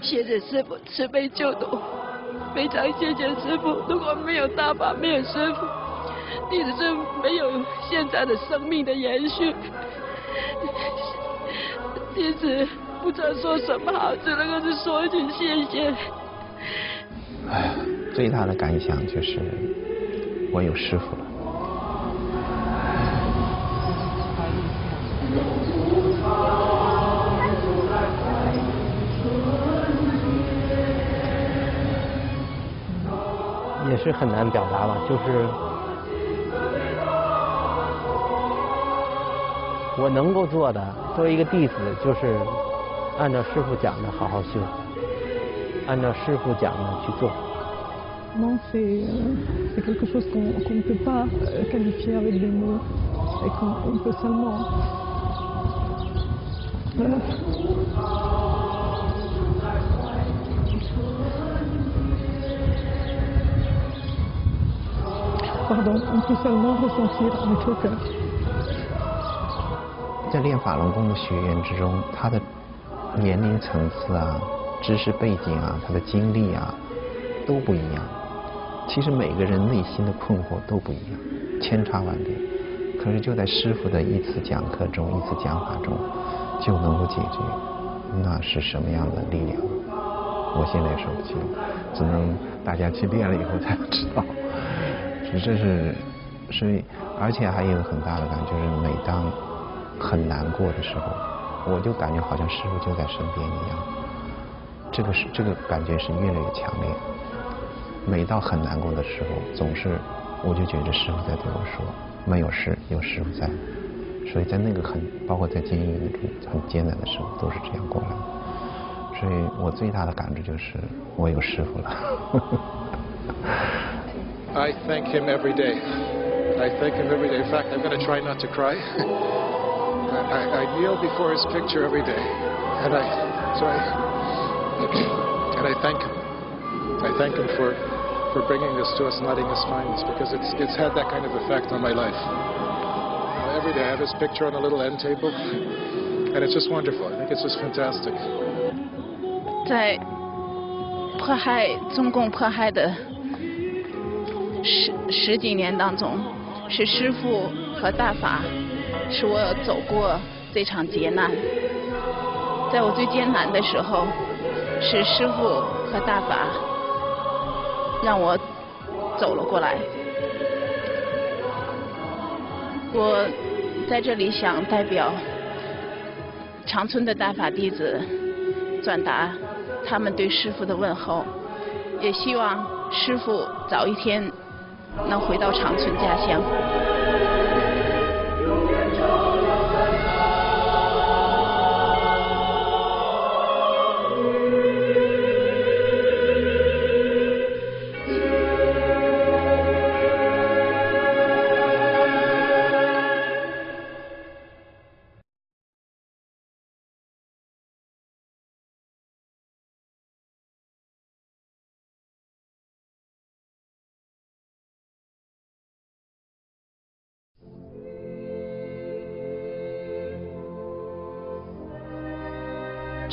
[0.02, 1.77] 谢谢师傅慈悲救度，
[2.56, 3.68] 非常谢谢师傅。
[3.89, 5.65] 如果没有大法，没有师傅，
[6.49, 6.89] 弟子是
[7.22, 7.52] 没有
[7.89, 9.53] 现在的生命的延续。
[12.15, 12.65] 弟子
[13.03, 15.94] 不知道说什么好，只能够是说一句谢谢。
[17.49, 17.76] 哎呀，
[18.15, 19.41] 最大的感想就是
[20.53, 21.27] 我有师傅了。
[34.08, 35.46] 是很难表达吧，就是
[40.02, 40.82] 我能够做的，
[41.14, 42.38] 作为一个弟子，就是
[43.20, 44.62] 按照师傅讲的好好修，
[45.88, 47.30] 按照师傅讲的去做。
[70.31, 72.39] 在练法轮功的学员之中，他的
[73.18, 74.39] 年龄层次啊，
[74.81, 76.73] 知识背景啊，他的经历啊
[77.45, 78.03] 都不一样。
[78.88, 81.19] 其实每个人内心的困惑都不一样，
[81.61, 82.34] 千差万别。
[83.02, 85.94] 可是就在师傅的一次讲课中、一次讲法中，
[86.61, 87.39] 就能够解决。
[88.23, 89.60] 那是什么样的力量？
[90.56, 91.38] 我现在也说不清，
[91.94, 94.23] 只能大家去练了以后才知道。
[95.32, 95.94] 这是，
[96.52, 96.84] 所以，
[97.20, 99.30] 而且还有一个很大的感觉，就是每当
[99.99, 103.78] 很难过的时候，我就感觉好像师傅就在身边一样。
[104.91, 106.90] 这个是这个感觉是越来越强烈。
[108.06, 109.99] 每到很难过的时候，总是
[110.44, 111.84] 我就觉得师傅在对我说
[112.26, 113.49] ：“没有事，有师傅在。”
[114.32, 116.16] 所以在那个很，包括在监狱里
[116.49, 118.16] 很艰难的时候，都是这样过来的。
[119.20, 120.76] 所以我最大的感知就是
[121.18, 121.91] 我有师傅了。
[124.57, 125.74] I thank him every day.
[126.61, 127.41] I thank him every day.
[127.41, 128.77] In fact, I'm going to try not to cry.
[128.77, 133.05] I, I kneel before his picture every day, and I
[133.57, 133.77] so I
[135.57, 136.15] and I thank him.
[137.05, 137.73] I thank him for
[138.33, 141.24] for bringing this to us, letting us find this, because it's it's had that kind
[141.24, 142.16] of effect on my life.
[143.57, 147.09] Every day I have his picture on a little end table, and it's just wonderful.
[147.09, 148.15] I think it's just fantastic.
[149.69, 149.97] 在
[151.19, 152.93] 迫害中共迫害的
[154.68, 156.19] 十十几年当中，
[156.68, 157.49] 是师傅
[157.80, 158.41] 和大法
[159.10, 160.19] 使我走过
[160.53, 161.31] 这场劫难。
[162.69, 164.06] 在我最艰难的时候，
[164.81, 166.48] 是师傅和大法
[168.03, 168.38] 让我
[169.18, 169.77] 走了过来。
[172.94, 173.26] 我
[173.89, 175.14] 在这里想代表
[176.65, 178.02] 长春的大法弟子
[178.84, 179.31] 转达
[179.85, 181.26] 他们对师傅的问候，
[182.02, 184.30] 也希望师傅早一天
[185.06, 186.41] 能回到长春家乡。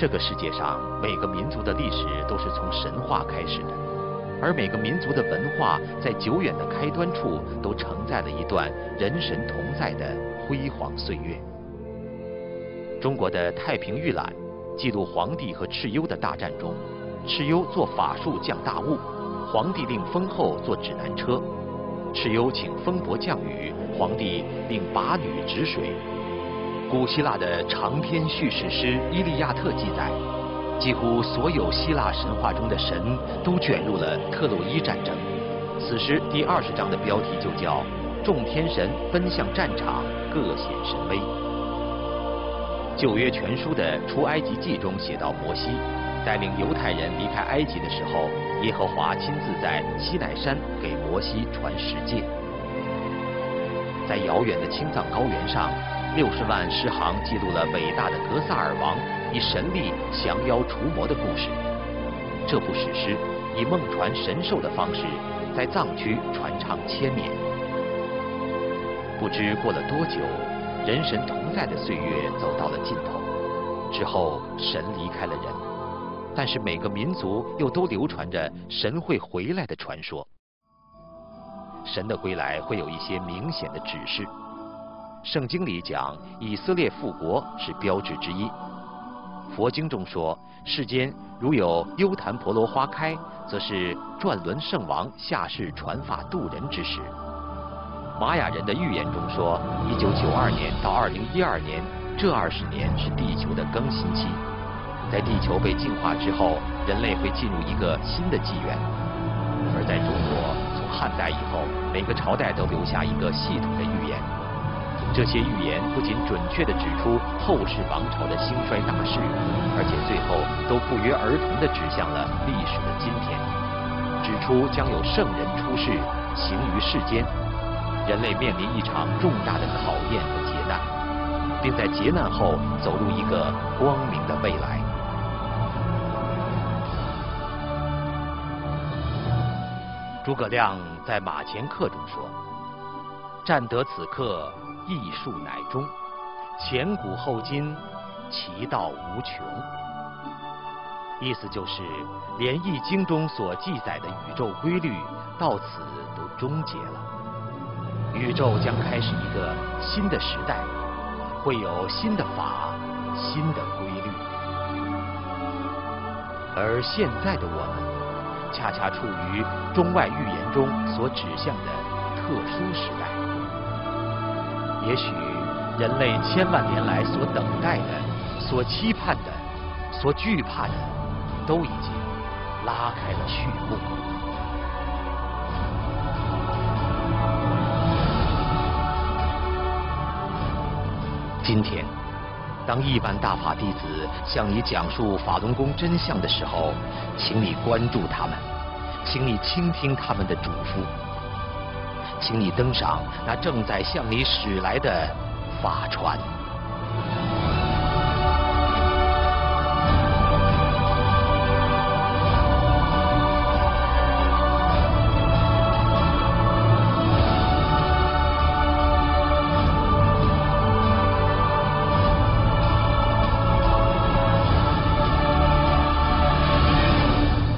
[0.05, 3.69] 这个世界上每个民族的历史都是从神话开始的，
[4.39, 10.15] 而每个民族的文化在久远的开端处都承载了一段人神同在的
[10.47, 11.41] 辉煌岁月。
[13.01, 14.31] 中国的《太平御览》
[14.79, 16.75] 记录皇帝和蚩尤的大战中，
[17.27, 18.99] 蚩尤做法术降大雾，
[19.51, 21.41] 皇帝令封后坐指南车，
[22.13, 25.95] 蚩尤请风伯降雨，皇帝令拔女止水。
[26.91, 30.11] 古希腊的长篇叙事诗《伊利亚特》记载，
[30.79, 35.15] 几乎所有希腊神话中的神都卷入了特洛伊战争。
[35.81, 37.83] 此时第二十章的标题就叫
[38.23, 41.19] “众天神奔向战场，各显神威”。
[42.97, 45.71] 旧约全书的出埃及记中写到，摩西
[46.25, 48.29] 带领犹太人离开埃及的时候，
[48.63, 52.23] 耶和华亲自在西奈山给摩西传十诫。
[54.07, 55.71] 在遥远的青藏高原上。
[56.17, 58.97] 六十万诗行记录了伟大的格萨尔王
[59.35, 61.49] 以神力降妖除魔的故事。
[62.47, 63.17] 这部史诗
[63.57, 65.03] 以梦传神兽的方式
[65.57, 67.29] 在藏区传唱千年。
[69.19, 70.21] 不知过了多久，
[70.87, 73.21] 人神同在的岁月走到了尽头。
[73.93, 75.53] 之后，神离开了人，
[76.33, 80.25] 但是每个民族又都流传着神会回来的传说。
[81.85, 84.25] 神的归来会有一些明显的指示。
[85.25, 88.47] 圣经里讲以色列复国是标志之一。
[89.57, 91.11] 佛经中说，世间
[91.41, 93.17] 如有优昙婆罗花开，
[93.49, 97.01] 则是转轮圣王下世传法度人之时。
[98.21, 101.83] 玛雅人的预言中说，一九九二年到二零一二年
[102.19, 104.27] 这二十年是地球的更新期，
[105.11, 108.77] 在地球被净化之后，人类会进入一个新的纪元。
[109.75, 111.65] 而在中国，从汉代以后，
[111.95, 114.21] 每个朝代都留下一个系统的预言。
[115.15, 119.21] 这些预言不仅准确地指出后世王朝的兴衰大势，
[119.79, 123.39] 而且最后都不约而同地指向了历史的今天，
[124.27, 125.95] 指出将有圣人出世，
[126.35, 127.25] 行于世间，
[128.09, 130.83] 人类面临一场重大的考验和劫难，
[131.63, 134.83] 并在劫难后走入一个光明的未来。
[140.25, 140.77] 诸葛亮
[141.07, 142.29] 在马前课中说
[143.47, 144.53] ：“占得此刻。”
[144.87, 145.87] 艺术乃终，
[146.59, 147.75] 前古后今，
[148.31, 149.47] 其道无穷。
[151.21, 151.83] 意思就是，
[152.39, 154.93] 连《易经》中所记载的宇宙规律
[155.39, 155.81] 到此
[156.17, 157.01] 都终结了，
[158.13, 160.57] 宇宙将开始一个新的时代，
[161.43, 162.75] 会有新的法、
[163.17, 164.11] 新的规律。
[166.57, 171.71] 而现在的我们，恰恰处于中外预言中所指向的
[172.17, 173.14] 特殊时代。
[174.87, 175.13] 也许
[175.79, 178.01] 人类千万年来所等待的、
[178.41, 179.33] 所期盼的、
[179.93, 180.75] 所惧怕的。
[181.47, 181.93] 都已经
[182.65, 183.77] 拉开了序幕。
[191.43, 191.85] 今天，
[192.67, 196.73] 当亿万大法弟子向你讲述法轮功真相的时候，
[197.19, 198.33] 请你关注他们，
[199.05, 200.81] 请你倾听他们的嘱咐，
[202.25, 205.07] 请你登上那正在向你驶来的
[205.61, 206.19] 法船。